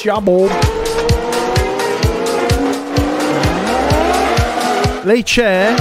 [0.00, 0.48] siamo.
[5.02, 5.74] Lei c'è?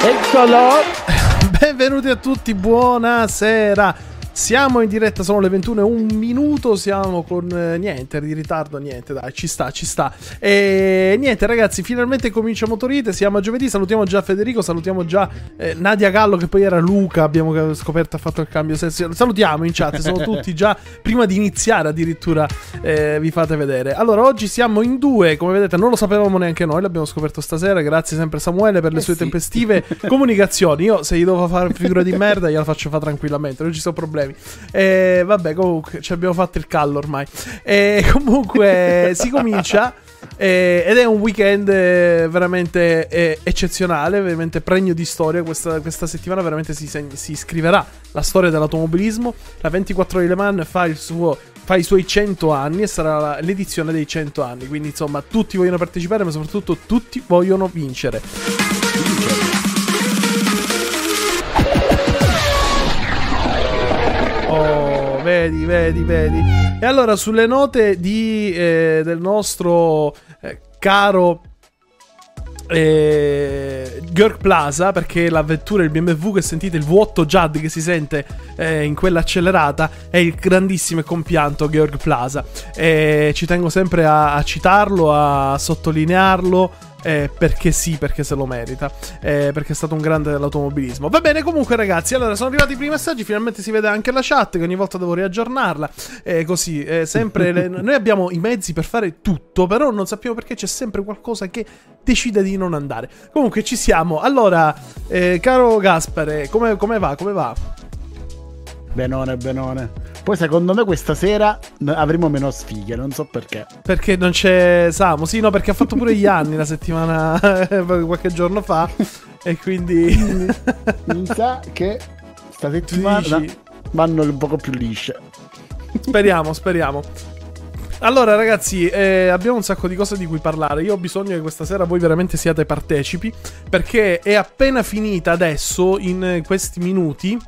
[0.00, 0.70] Eccolo.
[1.60, 4.11] Benvenuti a tutti, buonasera.
[4.34, 8.78] Siamo in diretta, sono le 21 e un minuto, siamo con eh, niente di ritardo,
[8.78, 10.10] niente, dai, ci sta, ci sta.
[10.38, 15.74] E niente ragazzi, finalmente comincia Motorite, siamo a giovedì, salutiamo già Federico, salutiamo già eh,
[15.74, 19.14] Nadia Gallo che poi era Luca, abbiamo scoperto ha fatto il cambio sessione.
[19.14, 22.48] Salutiamo in chat, sono tutti già, prima di iniziare addirittura
[22.80, 23.92] eh, vi fate vedere.
[23.92, 27.82] Allora, oggi siamo in due, come vedete non lo sapevamo neanche noi, l'abbiamo scoperto stasera,
[27.82, 29.18] grazie sempre Samuele per le Eh sue sì.
[29.18, 30.84] tempestive comunicazioni.
[30.84, 33.94] Io se gli devo fare figura di merda gliela faccio fare tranquillamente, non ci sono
[33.94, 34.20] problemi.
[34.70, 37.26] E vabbè, comunque ci abbiamo fatto il callo ormai.
[37.62, 39.94] E comunque si comincia.
[40.36, 45.42] eh, ed è un weekend eh, veramente eh, eccezionale, veramente pregno di storia.
[45.42, 49.34] Questa, questa settimana veramente si, si scriverà la storia dell'automobilismo.
[49.60, 52.86] La 24 ore di Le Mans fa, il suo, fa i suoi 100 anni e
[52.86, 54.68] sarà l'edizione dei 100 anni.
[54.68, 58.20] Quindi insomma tutti vogliono partecipare, ma soprattutto tutti vogliono vincere.
[58.20, 59.61] Oh,
[65.32, 66.42] vedi, vedi, vedi.
[66.80, 71.40] E allora, sulle note di, eh, del nostro eh, caro
[72.66, 77.80] eh, Görg Plaza, perché la vettura, il BMW che sentite, il V8 JAD che si
[77.80, 82.44] sente eh, in quella accelerata, è il grandissimo compianto Görg Plaza.
[82.74, 86.90] E ci tengo sempre a, a citarlo, a sottolinearlo.
[87.02, 88.90] Eh, perché sì, perché se lo merita.
[89.20, 91.08] eh, perché è stato un grande dell'automobilismo.
[91.08, 92.14] Va bene, comunque, ragazzi.
[92.14, 93.24] Allora, sono arrivati i primi messaggi.
[93.24, 94.56] Finalmente si vede anche la chat.
[94.58, 95.90] Che ogni volta devo riaggiornarla.
[96.22, 97.52] Eh, così, eh, sempre.
[97.52, 99.66] le- noi abbiamo i mezzi per fare tutto.
[99.66, 101.64] Però non sappiamo perché c'è sempre qualcosa che
[102.02, 103.08] decide di non andare.
[103.32, 104.20] Comunque, ci siamo.
[104.20, 104.74] Allora,
[105.08, 107.14] eh, caro Gaspare, come, come va?
[107.16, 107.54] Come va?
[108.92, 109.90] Benone, benone.
[110.22, 113.66] Poi secondo me questa sera avremo meno sfighe, non so perché.
[113.82, 115.24] Perché non c'è Samu?
[115.24, 117.38] Sì, no, perché ha fatto pure gli anni la settimana.
[118.04, 118.88] qualche giorno fa.
[119.42, 120.14] E quindi.
[121.04, 121.98] Mi sa che
[122.50, 123.42] sta settimana
[123.92, 125.18] vanno un poco più lisce.
[126.00, 127.02] Speriamo, speriamo.
[128.00, 130.82] Allora, ragazzi, eh, abbiamo un sacco di cose di cui parlare.
[130.82, 133.32] Io ho bisogno che questa sera voi veramente siate partecipi.
[133.68, 137.38] Perché è appena finita adesso, in questi minuti.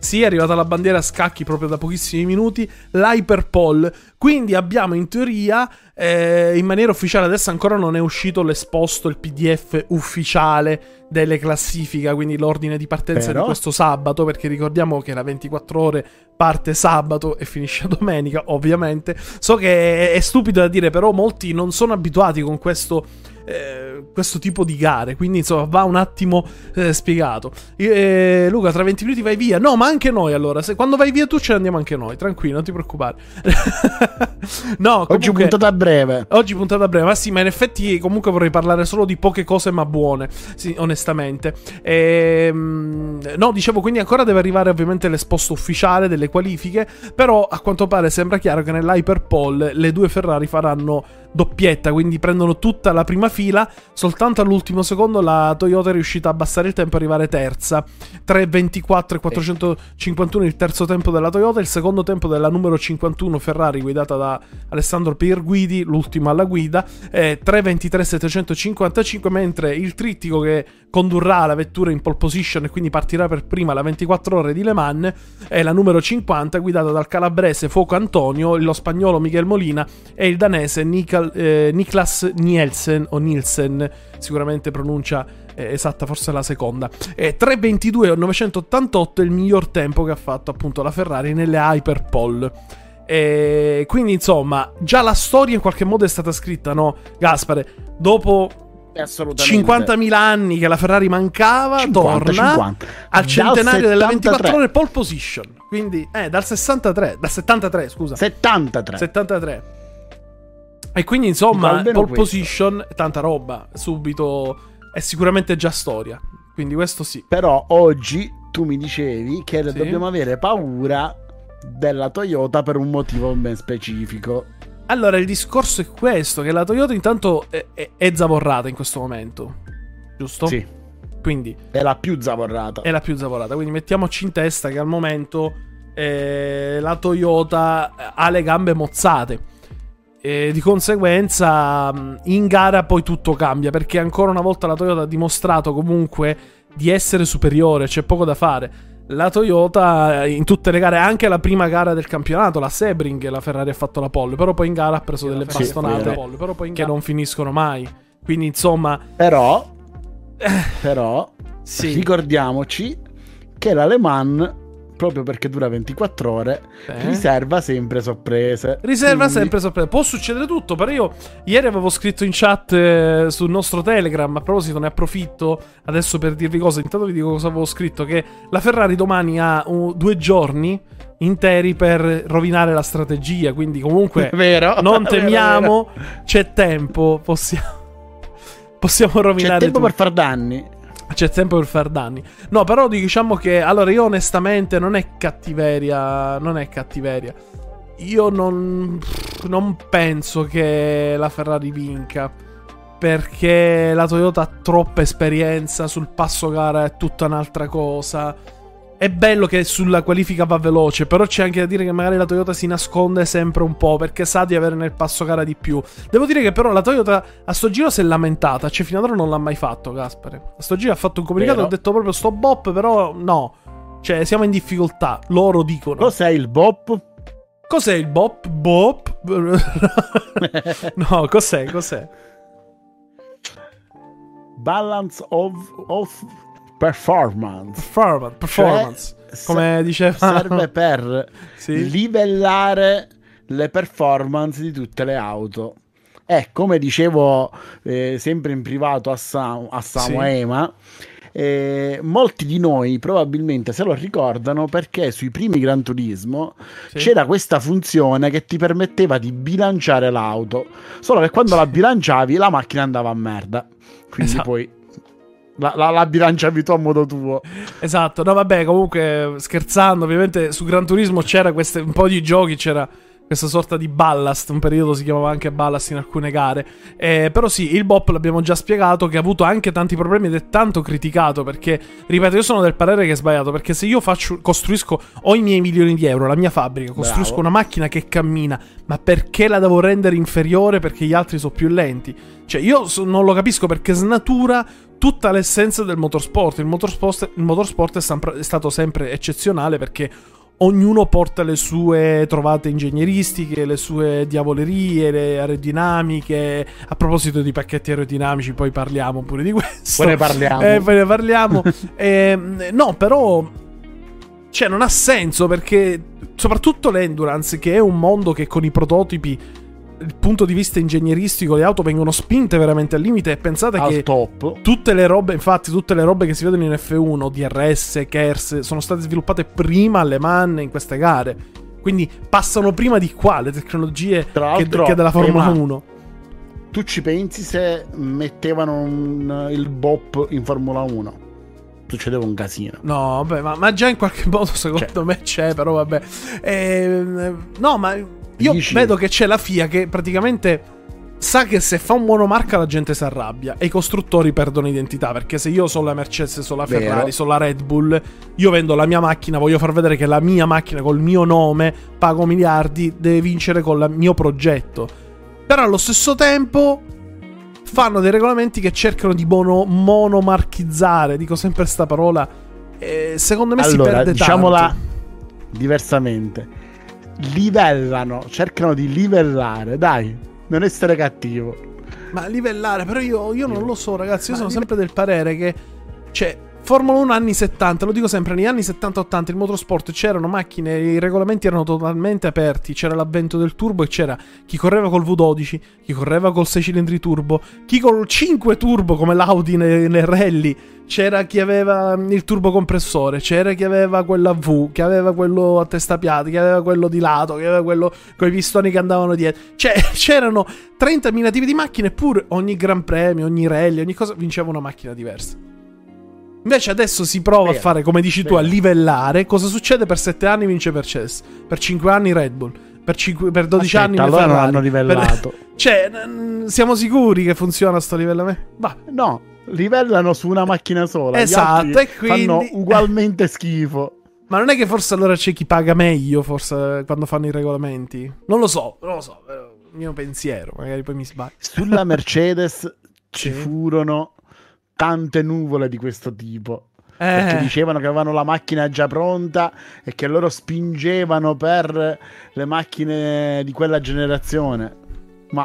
[0.00, 2.70] Sì, è arrivata la bandiera a scacchi proprio da pochissimi minuti.
[2.92, 3.92] L'Hyperpole.
[4.16, 9.18] Quindi abbiamo in teoria, eh, in maniera ufficiale, adesso ancora non è uscito l'esposto, il
[9.18, 13.40] PDF ufficiale delle classifiche, quindi l'ordine di partenza Però?
[13.40, 19.16] di questo sabato, perché ricordiamo che la 24 ore parte sabato e finisce domenica, ovviamente.
[19.40, 23.04] So che è, è stupido da dire, però molti non sono abituati con questo,
[23.48, 27.52] eh, questo tipo di gare, quindi insomma va un attimo eh, spiegato.
[27.76, 29.58] Eh, Luca, tra 20 minuti vai via.
[29.58, 32.16] No, ma anche noi allora, se, quando vai via tu ce ne andiamo anche noi,
[32.16, 33.16] tranquillo, non ti preoccupare.
[34.78, 36.26] no, Oggi comunque- puntata breve.
[36.30, 39.70] Oggi puntata breve, ma sì, ma in effetti comunque vorrei parlare solo di poche cose
[39.70, 41.54] ma buone, sì, onestamente.
[41.82, 47.86] Ehm, no, dicevo, quindi ancora deve arrivare ovviamente l'esposto ufficiale delle qualifiche, però a quanto
[47.86, 53.28] pare sembra chiaro che nell'Hyperpole le due Ferrari faranno doppietta, quindi prendono tutta la prima
[53.28, 57.84] fila, soltanto all'ultimo secondo la Toyota è riuscita a abbassare il tempo e arrivare terza.
[58.26, 63.80] 3.24 e 451 il terzo tempo della Toyota, il secondo tempo della numero 51 Ferrari
[63.80, 64.40] guidata da
[64.70, 71.90] Alessandro Pierguidi, l'ultimo alla guida, è 3.23 755, mentre il trittico che condurrà la vettura
[71.90, 75.12] in pole position e quindi partirà per prima la 24 ore di Le Mans
[75.48, 80.36] è la numero 50 guidata dal calabrese Foco Antonio, lo spagnolo Miguel Molina e il
[80.36, 80.84] danese
[81.18, 86.88] Nikal- eh, Niklas Nielsen o Nielsen, sicuramente pronuncia eh, esatta, forse la seconda.
[87.14, 92.52] E 3.22 988 è il miglior tempo che ha fatto appunto la Ferrari nelle Hyperpole.
[93.06, 96.96] E quindi insomma, già la storia in qualche modo è stata scritta, no?
[97.18, 97.66] Gaspare,
[97.98, 98.50] dopo
[98.94, 99.94] Assolutamente.
[99.94, 102.86] 50.000 anni che la Ferrari mancava, 50, torna 50.
[103.10, 104.56] al centenario della 24 73.
[104.56, 105.44] ore pole position.
[105.68, 108.16] Quindi, eh, dal 63, dal 73, scusa.
[108.16, 108.98] 73.
[108.98, 109.62] 73.
[110.92, 112.12] E quindi, insomma, pole questo.
[112.14, 113.68] position, tanta roba.
[113.74, 114.58] Subito
[114.92, 116.20] è sicuramente già storia.
[116.54, 117.24] Quindi, questo sì.
[117.28, 119.72] Però oggi tu mi dicevi che Sì.
[119.72, 121.14] dobbiamo avere paura
[121.66, 124.44] della Toyota per un motivo ben specifico.
[124.86, 129.00] Allora, il discorso è questo: che la Toyota intanto è, è- è zavorrata in questo
[129.00, 129.56] momento.
[130.18, 130.46] Giusto?
[130.46, 130.66] Sì,
[131.22, 132.80] Quindi è la più zavorrata.
[132.82, 133.54] è la più zavorata.
[133.54, 135.52] Quindi mettiamoci in testa che al momento
[135.94, 139.56] eh, la Toyota ha le gambe mozzate.
[140.28, 145.02] E di conseguenza mh, in gara poi tutto cambia perché ancora una volta la Toyota
[145.02, 146.36] ha dimostrato comunque
[146.74, 148.70] di essere superiore, c'è poco da fare.
[149.10, 153.40] la Toyota in tutte le gare, anche la prima gara del campionato, la Sebring, la
[153.40, 156.54] Ferrari ha fatto la pole, però poi in gara ha preso delle Sì, bastonate vero.
[156.60, 157.88] che che non finiscono mai.
[158.22, 159.66] Quindi insomma, Però,
[160.82, 161.26] però
[161.62, 162.98] sì, ricordiamoci
[163.56, 164.54] che la Le Mans,
[164.98, 167.06] proprio perché dura 24 ore, eh.
[167.06, 168.78] riserva sempre sorprese.
[168.82, 169.86] Riserva Quindi- sempre sorpresa.
[169.86, 171.14] Può succedere tutto, però io
[171.44, 176.34] ieri avevo scritto in chat eh, sul nostro Telegram, a proposito ne approfitto adesso per
[176.34, 180.16] dirvi cosa, intanto vi dico cosa avevo scritto, che la Ferrari domani ha uh, due
[180.18, 180.78] giorni
[181.18, 184.80] interi per rovinare la strategia, quindi comunque Vero?
[184.82, 185.88] non Vero, temiamo,
[186.24, 187.76] c'è tempo, possiamo...
[188.78, 189.28] Possiamo vero.
[189.30, 189.90] rovinare C'è tempo tutto.
[189.90, 190.64] per far danni.
[191.12, 192.22] C'è tempo per far danni.
[192.50, 197.34] No, però diciamo che allora io onestamente non è cattiveria, non è cattiveria.
[197.98, 198.98] Io non
[199.48, 202.30] non penso che la Ferrari vinca
[202.98, 208.34] perché la Toyota ha troppa esperienza, sul passo gara è tutta un'altra cosa.
[208.98, 212.24] È bello che sulla qualifica va veloce, però c'è anche da dire che magari la
[212.24, 215.80] Toyota si nasconde sempre un po' perché sa di avere nel passo gara di più.
[216.10, 219.04] Devo dire che però la Toyota a sto giro si è lamentata, cioè fino ad
[219.04, 220.54] ora non l'ha mai fatto Gaspare.
[220.58, 221.68] A sto giro ha fatto un comunicato, Vero.
[221.68, 223.98] ha detto proprio sto bop, però no.
[224.00, 226.00] Cioè siamo in difficoltà, loro dicono.
[226.00, 227.00] Cos'è il bop?
[227.68, 228.48] Cos'è il bop?
[228.48, 229.20] Bop?
[230.96, 231.70] no, cos'è?
[231.70, 232.08] Cos'è?
[234.56, 235.54] Balance of,
[235.86, 236.24] of
[236.78, 237.72] performance.
[237.80, 238.36] Performance.
[238.38, 239.16] performance.
[239.30, 240.16] Cioè, Come diceva...
[240.16, 241.90] serve per Sì.
[241.90, 243.08] livellare
[243.46, 245.74] le performance di tutte le auto.
[246.24, 247.50] E come dicevo
[247.82, 250.46] eh, sempre in privato a, Sam, a Samu Sì.
[251.30, 256.54] Eh, molti di noi probabilmente se lo ricordano perché sui primi Gran Turismo
[256.88, 256.98] Sì.
[256.98, 260.66] c'era questa funzione che ti permetteva di bilanciare l'auto,
[261.00, 263.66] solo che quando la bilanciavi la macchina andava a merda.
[264.10, 264.48] Quindi Esatto.
[264.50, 264.68] poi
[265.58, 267.40] la, la- la bilanciavi tu a modo tuo.
[267.80, 272.56] Esatto, no vabbè, comunque scherzando, ovviamente su Gran Turismo c'era queste, un po' di giochi,
[272.56, 272.88] c'era
[273.28, 276.66] questa sorta di ballast, un periodo si chiamava anche ballast in alcune gare.
[276.96, 280.34] Eh, però sì, il BOP l'abbiamo già spiegato che ha avuto anche tanti problemi ed
[280.34, 284.00] è tanto criticato perché, ripeto, io sono del parere che è sbagliato perché se io
[284.00, 287.40] faccio, costruisco, ho i miei milioni di euro, la mia fabbrica, costruisco Bravo.
[287.48, 291.68] una macchina che cammina, ma perché la devo rendere inferiore perché gli altri sono più
[291.68, 292.16] lenti?
[292.46, 294.66] Cioè io so- non lo capisco perché snatura
[294.98, 296.58] tutta l'essenza del motorsport.
[296.58, 300.10] Il motorsport, il motorsport è, sempre- è stato sempre eccezionale perché
[300.58, 306.66] ognuno porta le sue trovate ingegneristiche, le sue diavolerie, le aerodinamiche.
[306.88, 310.02] A proposito di pacchetti aerodinamici, poi parliamo pure di questo.
[310.02, 310.62] Poi ne parliamo.
[310.62, 311.62] Eh, poi ne parliamo.
[311.96, 313.48] Ehm, no, però.
[314.50, 316.02] Cioè, non ha senso perché.
[316.34, 319.38] Soprattutto l'endurance, che è un mondo che con i prototipi.
[320.00, 323.32] Il punto di vista ingegneristico, le auto vengono spinte veramente al limite.
[323.32, 324.60] E pensate al che top.
[324.62, 328.80] tutte le robe, infatti, tutte le robe che si vedono in F1, DRS, KERS, sono
[328.80, 331.36] state sviluppate prima alle man in queste gare.
[331.80, 335.82] Quindi passano prima di qua le tecnologie che, che della Formula eh, ma 1.
[336.70, 341.26] Tu ci pensi se mettevano un- il bop in Formula 1?
[341.86, 342.78] Succedeva un casino.
[342.82, 345.04] No, vabbè, ma, ma già in qualche modo secondo Cioè.
[345.04, 346.02] me c'è, però vabbè.
[346.42, 347.96] Ehm, no, ma
[348.38, 350.76] io Dici- vedo che c'è la FIA che praticamente
[351.18, 355.10] sa che se fa un monomarca la gente si arrabbia e i costruttori perdono identità,
[355.10, 356.80] perché se io sono la Mercedes, sono la Vero.
[356.84, 358.00] Ferrari, sono la Red Bull,
[358.36, 361.74] io vendo la mia macchina, voglio far vedere che la mia macchina col mio nome,
[361.98, 364.88] pago miliardi, deve vincere con il mio progetto.
[365.44, 366.82] Però allo stesso tempo
[367.64, 372.28] fanno dei regolamenti che cercano di mono- monomarchizzare, dico sempre sta parola,
[372.78, 374.76] e secondo me si allora, perde diciamola tanto.
[375.58, 376.57] diversamente.
[377.32, 380.16] Livellano, cercano di livellare, dai,
[380.48, 381.66] non essere cattivo.
[382.12, 384.30] Ma livellare, però io, io non lo so, ragazzi.
[384.30, 385.54] Io Ma sono live- sempre del parere che.
[386.10, 390.78] Cioè, Formula 1 anni 70, lo dico sempre, negli anni 70-80 il motorsport c'erano macchine,
[390.78, 395.60] i regolamenti erano totalmente aperti, c'era l'avvento del turbo e c'era chi correva col V12,
[395.82, 400.54] chi correva col 6 cilindri turbo, chi col 5 turbo come l'Audi nel, nel rally,
[400.84, 405.60] c'era chi aveva il turbo compressore, c'era chi aveva quello a V, chi aveva quello
[405.60, 408.76] a testa piatta, chi aveva quello di lato, chi aveva quello con i pistoni che
[408.76, 409.40] andavano dietro.
[409.56, 410.44] Cioè, c'erano
[410.78, 414.92] 30.000 tipi di macchine, eppure ogni gran premio, ogni rally, ogni cosa vinceva una macchina
[414.92, 415.56] diversa.
[416.44, 419.26] Invece adesso si prova a Vero, fare, come dici tu, a livellare.
[419.26, 422.52] Cosa succede per 7 anni vince Mercedes, per 5 anni Red Bull,
[422.84, 424.48] per, cinque- per 12 Aspetta, anni allora non Ferrari.
[424.48, 425.28] hanno livellato.
[425.30, 425.90] Per- Cioè,
[426.46, 428.40] siamo sicuri che funziona sto livellamento?
[428.58, 428.76] Va.
[428.90, 431.20] No, livellano su una macchina sola.
[431.20, 433.92] Esatto, e quindi- fanno ugualmente schifo.
[434.28, 438.10] Ma non è che forse allora c'è chi paga meglio, forse, quando fanno i regolamenti?
[438.26, 441.32] Non lo so, non lo so, il mio pensiero, magari poi mi sbaglio.
[441.38, 442.76] Sulla Mercedes
[443.10, 443.38] ci Sì.
[443.38, 444.12] furono
[444.78, 446.68] tante nuvole di questo tipo.
[446.96, 451.98] Perché dicevano che avevano la macchina già pronta e che loro spingevano per
[452.32, 454.76] le macchine di quella generazione.
[455.30, 455.44] Ma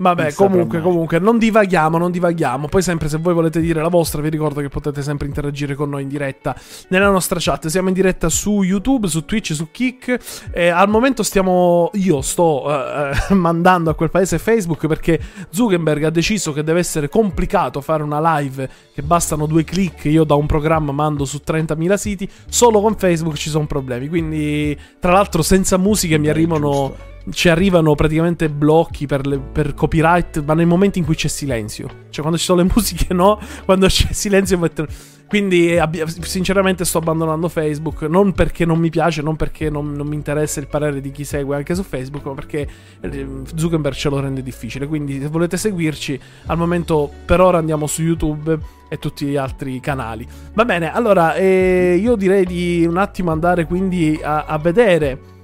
[0.00, 2.68] Vabbè, comunque, comunque, non divaghiamo, non divaghiamo.
[2.68, 5.90] Poi sempre se voi volete dire la vostra, vi ricordo che potete sempre interagire con
[5.90, 6.56] noi in diretta
[6.88, 7.66] nella nostra chat.
[7.66, 10.48] Siamo in diretta su YouTube, su Twitch, su Kick.
[10.52, 16.10] E al momento stiamo, io sto uh, mandando a quel paese Facebook perché Zuckerberg ha
[16.10, 20.46] deciso che deve essere complicato fare una live, che bastano due click, io da un
[20.46, 22.30] programma mando su 30.000 siti.
[22.48, 24.08] Solo con Facebook ci sono problemi.
[24.08, 27.08] Quindi, tra l'altro, senza musiche mi arrivano...
[27.28, 31.88] Ci arrivano praticamente blocchi per, le, per, copyright, ma nei momenti in cui c'è silenzio.
[32.10, 33.38] Cioè, quando ci sono le musiche, no.
[33.64, 34.88] Quando c'è silenzio, mettono.
[35.26, 38.02] Quindi, abbia, sinceramente, sto abbandonando Facebook.
[38.02, 41.24] Non perché non mi piace, non perché non, non, mi interessa il parere di chi
[41.24, 42.68] segue anche su Facebook, ma perché
[43.00, 44.86] eh, Zuckerberg ce lo rende difficile.
[44.86, 48.58] Quindi, se volete seguirci, al momento, per ora andiamo su YouTube
[48.88, 50.26] e tutti gli altri canali.
[50.52, 55.38] Va bene, allora, eh, io direi di un attimo andare quindi a, a vedere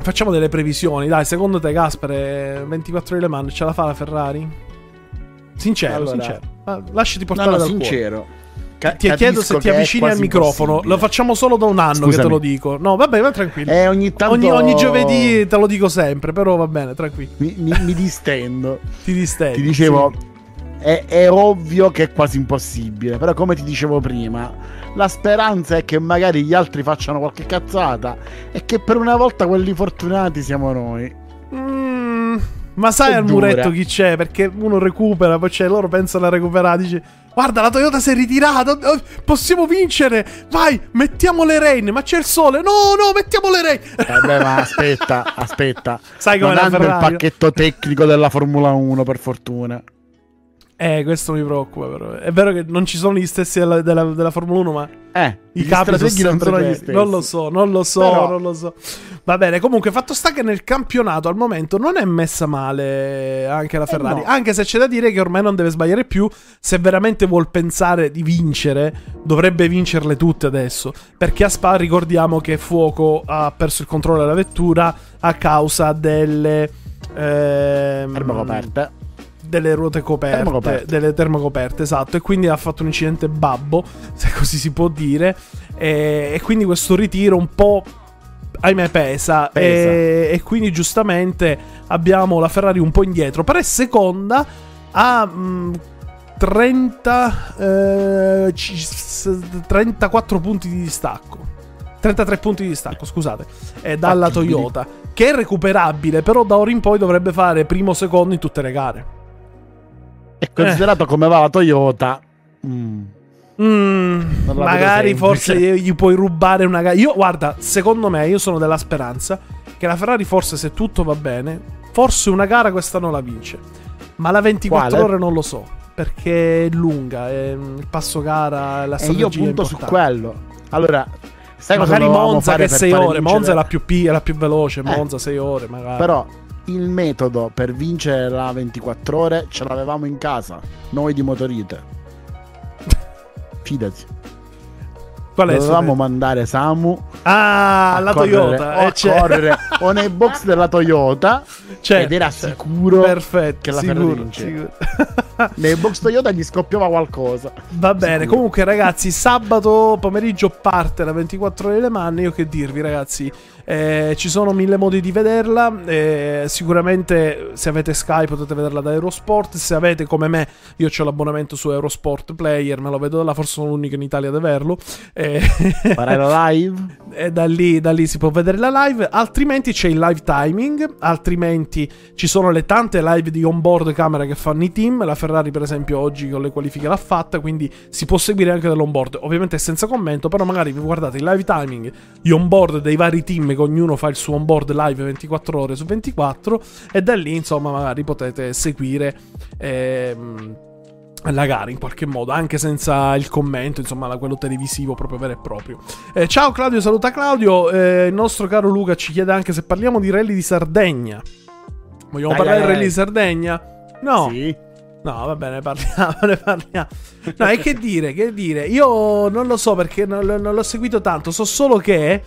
[0.00, 1.08] Facciamo delle previsioni.
[1.08, 4.48] Dai, secondo te, Gaspare, 24 ore Le Mans, ce la fa la Ferrari?
[5.56, 6.40] Sincero, allora, sincero.
[6.64, 8.26] Ah, lasciati portare no, no, sincero.
[8.78, 10.80] Ca- ti chiedo se ti avvicini al microfono.
[10.84, 12.16] Lo facciamo solo da un anno Scusami.
[12.16, 12.76] che te lo dico.
[12.78, 13.70] No, vabbè, vai tranquillo.
[13.70, 14.34] Eh, ogni, tanto...
[14.34, 17.30] ogni, ogni, giovedì te lo dico sempre, però va bene, tranquillo.
[17.38, 18.80] Mi, mi, mi distendo.
[19.04, 19.58] ti distendi.
[19.58, 20.32] Ti dicevo, sì.
[20.84, 23.16] È, è ovvio che è quasi impossibile.
[23.16, 28.16] Però, come ti dicevo prima la speranza è che magari gli altri facciano qualche cazzata
[28.52, 31.12] e che per una volta quelli fortunati siamo noi.
[31.52, 32.36] Mm,
[32.74, 33.48] ma sai è al dura.
[33.48, 34.16] muretto chi c'è?
[34.16, 37.02] Perché uno recupera, poi c'è, loro pensano a recuperare, dice
[37.34, 38.70] Guarda, la Toyota si è ritirata.
[38.70, 40.24] Oh, possiamo vincere.
[40.52, 41.88] Vai, mettiamo le rain.
[41.88, 42.58] Ma c'è il sole.
[42.58, 43.80] No, no, mettiamo le rain.
[43.96, 45.98] Vabbè, ma aspetta, aspetta.
[46.16, 49.82] Sai come non hanno il pacchetto tecnico della Formula 1, per fortuna.
[50.84, 52.10] Eh, questo mi preoccupa però.
[52.10, 55.38] È vero che non ci sono gli stessi della, della, della Formula 1, ma eh,
[55.54, 56.92] i capi sono, non sono gli stessi.
[56.92, 58.28] Non lo so, non lo so, però...
[58.28, 58.74] non lo so.
[59.24, 63.78] Va bene, comunque fatto sta che nel campionato al momento non è messa male anche
[63.78, 64.28] la eh, Ferrari, eh no.
[64.28, 66.28] anche se c'è da dire che ormai non deve sbagliare più,
[66.60, 72.58] se veramente vuol pensare di vincere, dovrebbe vincerle tutte adesso, perché a Spa ricordiamo che
[72.58, 76.70] Fuoco ha perso il controllo della vettura a causa delle
[77.14, 79.02] ehm, termocoperte
[79.54, 80.84] delle ruote coperte, termocoperte.
[80.86, 83.84] delle termocoperte, esatto, e quindi ha fatto un incidente babbo,
[84.14, 85.36] se così si può dire,
[85.76, 87.82] e, e quindi questo ritiro un po'
[88.60, 89.90] ahimè pesa, pesa.
[89.90, 91.56] E, e, quindi giustamente
[91.88, 94.44] abbiamo la Ferrari un po' indietro, però è seconda
[94.90, 95.72] a mh,
[96.38, 98.54] 30 eh,
[99.66, 101.52] 34 punti di distacco.
[102.00, 103.46] 33 punti di distacco, scusate,
[103.80, 108.34] è dalla Toyota, che è recuperabile, però da ora in poi dovrebbe fare primo secondo
[108.34, 109.13] in tutte le gare.
[110.44, 111.06] E considerato eh.
[111.06, 112.20] come va la Toyota...
[112.66, 113.02] Mm.
[113.62, 116.94] Mm, magari forse gli puoi rubare una gara.
[116.96, 119.38] Io, guarda, secondo me, io sono della speranza
[119.76, 121.60] che la Ferrari, forse se tutto va bene,
[121.92, 123.58] forse una gara questa non la vince.
[124.16, 125.04] Ma la 24 Quale?
[125.04, 125.64] ore non lo so.
[125.94, 129.26] Perché è lunga, è il passo gara, la strategia.
[129.26, 130.34] E io punto su quello.
[130.70, 131.06] Allora,
[131.56, 133.20] sai magari Monza che 6 ore.
[133.20, 134.80] Monza è la più, p- è la più veloce.
[134.80, 134.82] Eh.
[134.82, 135.98] Monza 6 ore, magari.
[135.98, 136.26] Però
[136.66, 141.82] il metodo per vincere la 24 ore ce l'avevamo in casa, noi di Motorite.
[143.62, 144.04] Fidati.
[145.34, 150.68] Qual è Dovevamo mandare Samu ah, la Toyota o, eh, correre o nei box della
[150.68, 151.42] Toyota
[151.80, 154.70] certo, ed era sicuro perfetto, che la sicuro, vince.
[155.56, 157.52] nei box Toyota gli scoppiava qualcosa.
[157.70, 158.36] Va bene, sicuro.
[158.36, 163.32] comunque ragazzi, sabato pomeriggio parte la 24 ore Le Mani, io che dirvi ragazzi,
[163.64, 165.72] eh, ci sono mille modi di vederla.
[165.84, 169.56] Eh, sicuramente, se avete Sky, potete vederla da Eurosport.
[169.56, 173.34] Se avete come me, io ho l'abbonamento su Eurosport Player, me lo vedo da là.
[173.34, 174.76] Forse sono l'unico in Italia ad averlo.
[175.12, 177.02] Eh, Farai la live?
[177.16, 179.08] E da lì, da lì si può vedere la live.
[179.08, 180.96] Altrimenti c'è il live timing.
[180.98, 185.04] Altrimenti ci sono le tante live di onboard camera che fanno i team.
[185.04, 187.38] La Ferrari, per esempio, oggi con le qualifiche l'ha fatta.
[187.38, 189.20] Quindi si può seguire anche dall'onboard.
[189.22, 193.53] Ovviamente senza commento, però magari vi guardate il live timing, gli onboard dei vari team
[193.54, 197.70] che ognuno fa il suo onboard live 24 ore su 24 e da lì insomma
[197.70, 199.16] magari potete seguire
[199.58, 200.56] ehm,
[201.32, 205.38] la gara in qualche modo, anche senza il commento, insomma, quello televisivo proprio vero e
[205.40, 205.78] proprio.
[206.12, 207.70] Eh, ciao Claudio, saluta Claudio.
[207.70, 211.22] Eh, il nostro caro Luca ci chiede anche se parliamo di rally di Sardegna.
[212.10, 213.62] Vogliamo dai, parlare del rally di Sardegna?
[214.02, 214.28] No.
[214.30, 214.54] Sì.
[215.04, 216.88] No, va bene, parliamo, ne parliamo.
[217.36, 218.66] No, e che dire, che dire?
[218.66, 222.22] Io non lo so perché non, non l'ho seguito tanto, so solo che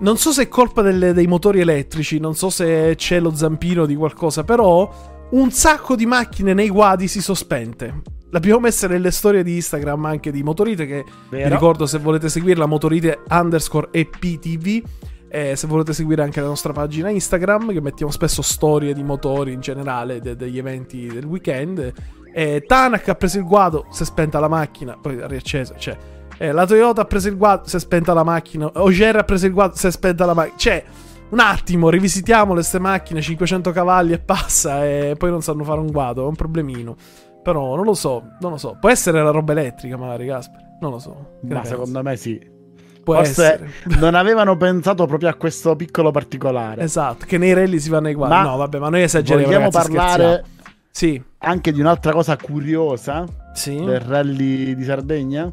[0.00, 3.86] non so se è colpa delle, dei motori elettrici, non so se c'è lo zampino
[3.86, 8.02] di qualcosa, però un sacco di macchine nei guadi si sospente.
[8.30, 11.44] L'abbiamo messa nelle storie di Instagram anche di Motorite che Vero?
[11.44, 14.82] vi ricordo se volete seguirla Motorite underscore EPTV
[15.30, 19.52] e se volete seguire anche la nostra pagina Instagram che mettiamo spesso storie di motori
[19.52, 21.92] in generale de- degli eventi del weekend
[22.32, 25.96] e Tanak ha preso il guado si è spenta la macchina poi ha riacceso cioè
[26.38, 29.46] eh, la Toyota ha preso il guado si è spenta la macchina Ogier ha preso
[29.46, 30.84] il guado si è spenta la macchina cioè
[31.30, 35.90] un attimo rivisitiamo queste macchine 500 cavalli e passa e poi non sanno fare un
[35.90, 36.96] guado è un problemino
[37.48, 38.76] però non lo so, non lo so.
[38.78, 40.76] Può essere la roba elettrica, magari, Gasper.
[40.80, 41.38] Non lo so.
[41.42, 42.38] Ma ne secondo me sì.
[43.02, 43.70] Può Forse essere.
[43.98, 46.82] non avevano pensato proprio a questo piccolo particolare.
[46.82, 48.46] Esatto, che nei rally si vanno ai guadi.
[48.46, 49.46] No, vabbè, ma noi esageriamo.
[49.46, 50.44] Vogliamo ragazzi, parlare.
[50.90, 53.82] Sì, anche di un'altra cosa curiosa sì.
[53.82, 55.50] del rally di Sardegna?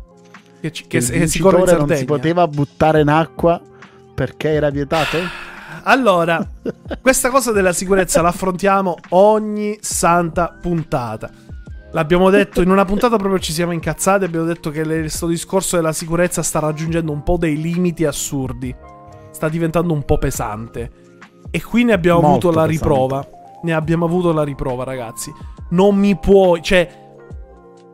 [0.65, 1.95] Che, ci- Che che, si corre in vincitore non Sardegna.
[1.99, 3.61] si poteva buttare in acqua
[4.15, 5.17] perché era vietato?
[5.83, 6.43] Allora,
[7.01, 11.29] questa cosa della sicurezza la affrontiamo ogni santa puntata.
[11.91, 14.23] L'abbiamo detto in una puntata proprio ci siamo incazzati.
[14.23, 18.75] Abbiamo detto che questo discorso della sicurezza sta raggiungendo un po' dei limiti assurdi.
[19.31, 20.91] Sta diventando un po' pesante.
[21.51, 22.89] E qui ne abbiamo Molto avuto la pesante.
[22.89, 23.27] riprova.
[23.63, 25.31] Ne abbiamo avuto la riprova, ragazzi.
[25.69, 26.61] Non mi puoi.
[26.63, 27.03] Cioè.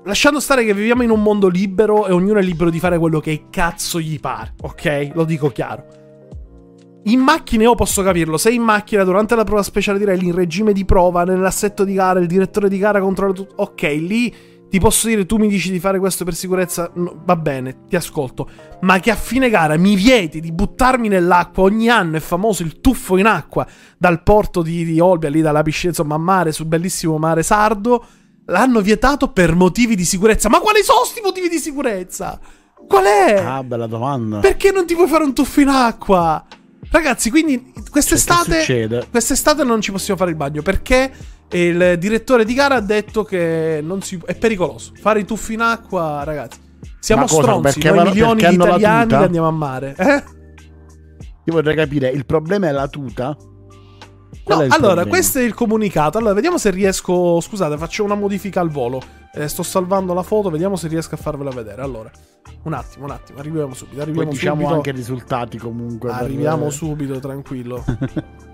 [0.04, 3.20] Lasciando stare che viviamo in un mondo libero e ognuno è libero di fare quello
[3.20, 5.12] che cazzo gli pare, ok?
[5.14, 5.86] Lo dico chiaro.
[7.04, 8.38] In macchina io posso capirlo.
[8.38, 11.94] Se in macchina durante la prova speciale di rally in regime di prova, nell'assetto di
[11.94, 13.54] gara, il direttore di gara controlla tutto.
[13.58, 14.34] Ok, lì
[14.72, 16.90] ti posso dire, tu mi dici di fare questo per sicurezza.
[16.96, 18.50] no, va bene, ti ascolto.
[18.82, 21.64] Ma che a fine gara mi vieti di buttarmi nell'acqua.
[21.64, 23.68] Ogni anno è famoso il tuffo in acqua
[24.00, 28.04] dal porto di, di Olbia, lì dalla piscina, insomma, a mare, sul bellissimo mare sardo.
[28.52, 30.50] L'hanno vietato per motivi di sicurezza.
[30.50, 32.38] Ma quali sono sti motivi di sicurezza?
[32.86, 33.42] Qual è?
[33.42, 34.40] Ah, bella domanda.
[34.40, 36.46] Perché non ti puoi fare un tuffo in acqua?
[36.92, 38.60] Ragazzi, quindi Cioè, quest'estate.
[38.60, 39.08] succede?
[39.10, 41.12] quest'estate non ci possiamo fare il bagno perché
[41.52, 44.92] il direttore di gara ha detto che non si, è pericoloso.
[45.00, 46.60] Fare i tuffi in acqua, ragazzi.
[47.00, 49.96] Siamo cosa, stronzi, perché noi milioni di italiani che andiamo a mare.
[49.98, 50.24] Eh?
[51.46, 53.38] Io vorrei capire, il problema è la tuta?
[54.44, 55.10] Qual No, è il allora, problema?
[55.10, 56.18] questo è il comunicato.
[56.18, 57.40] Allora, vediamo se riesco.
[57.42, 59.02] Scusate, faccio una modifica al volo.
[59.34, 61.82] Eh, sto salvando la foto, vediamo se riesco a farvela vedere.
[61.82, 62.10] Allora,
[62.64, 63.96] un attimo, un attimo, arriviamo subito.
[63.96, 64.74] Poi Arriviamo diciamo subito.
[64.76, 66.10] anche i risultati comunque.
[66.10, 67.84] per- Arriviamo subito, tranquillo.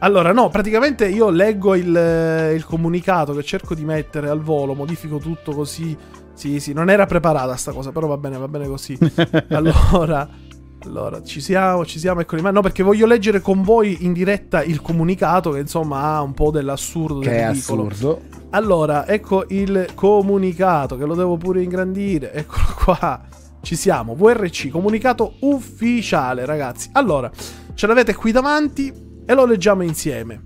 [0.00, 5.18] Allora, no, praticamente io leggo il, il comunicato che cerco di mettere al volo, modifico
[5.18, 5.96] tutto così.
[6.34, 8.96] Sì, sì, non era preparata sta cosa, però va bene, va bene così.
[9.50, 10.28] Allora,
[10.84, 12.40] allora, ci siamo, ci siamo, eccoli.
[12.42, 16.32] Ma no, perché voglio leggere con voi in diretta il comunicato che insomma ha un
[16.34, 17.86] po' dell'assurdo, Che del è ridicolo.
[17.86, 18.20] assurdo.
[18.50, 22.32] Allora, ecco il comunicato che lo devo pure ingrandire.
[22.32, 23.20] Eccolo qua.
[23.60, 24.14] Ci siamo.
[24.14, 26.88] VRC, comunicato ufficiale, ragazzi.
[26.92, 27.30] Allora,
[27.74, 28.92] ce l'avete qui davanti
[29.26, 30.44] e lo leggiamo insieme.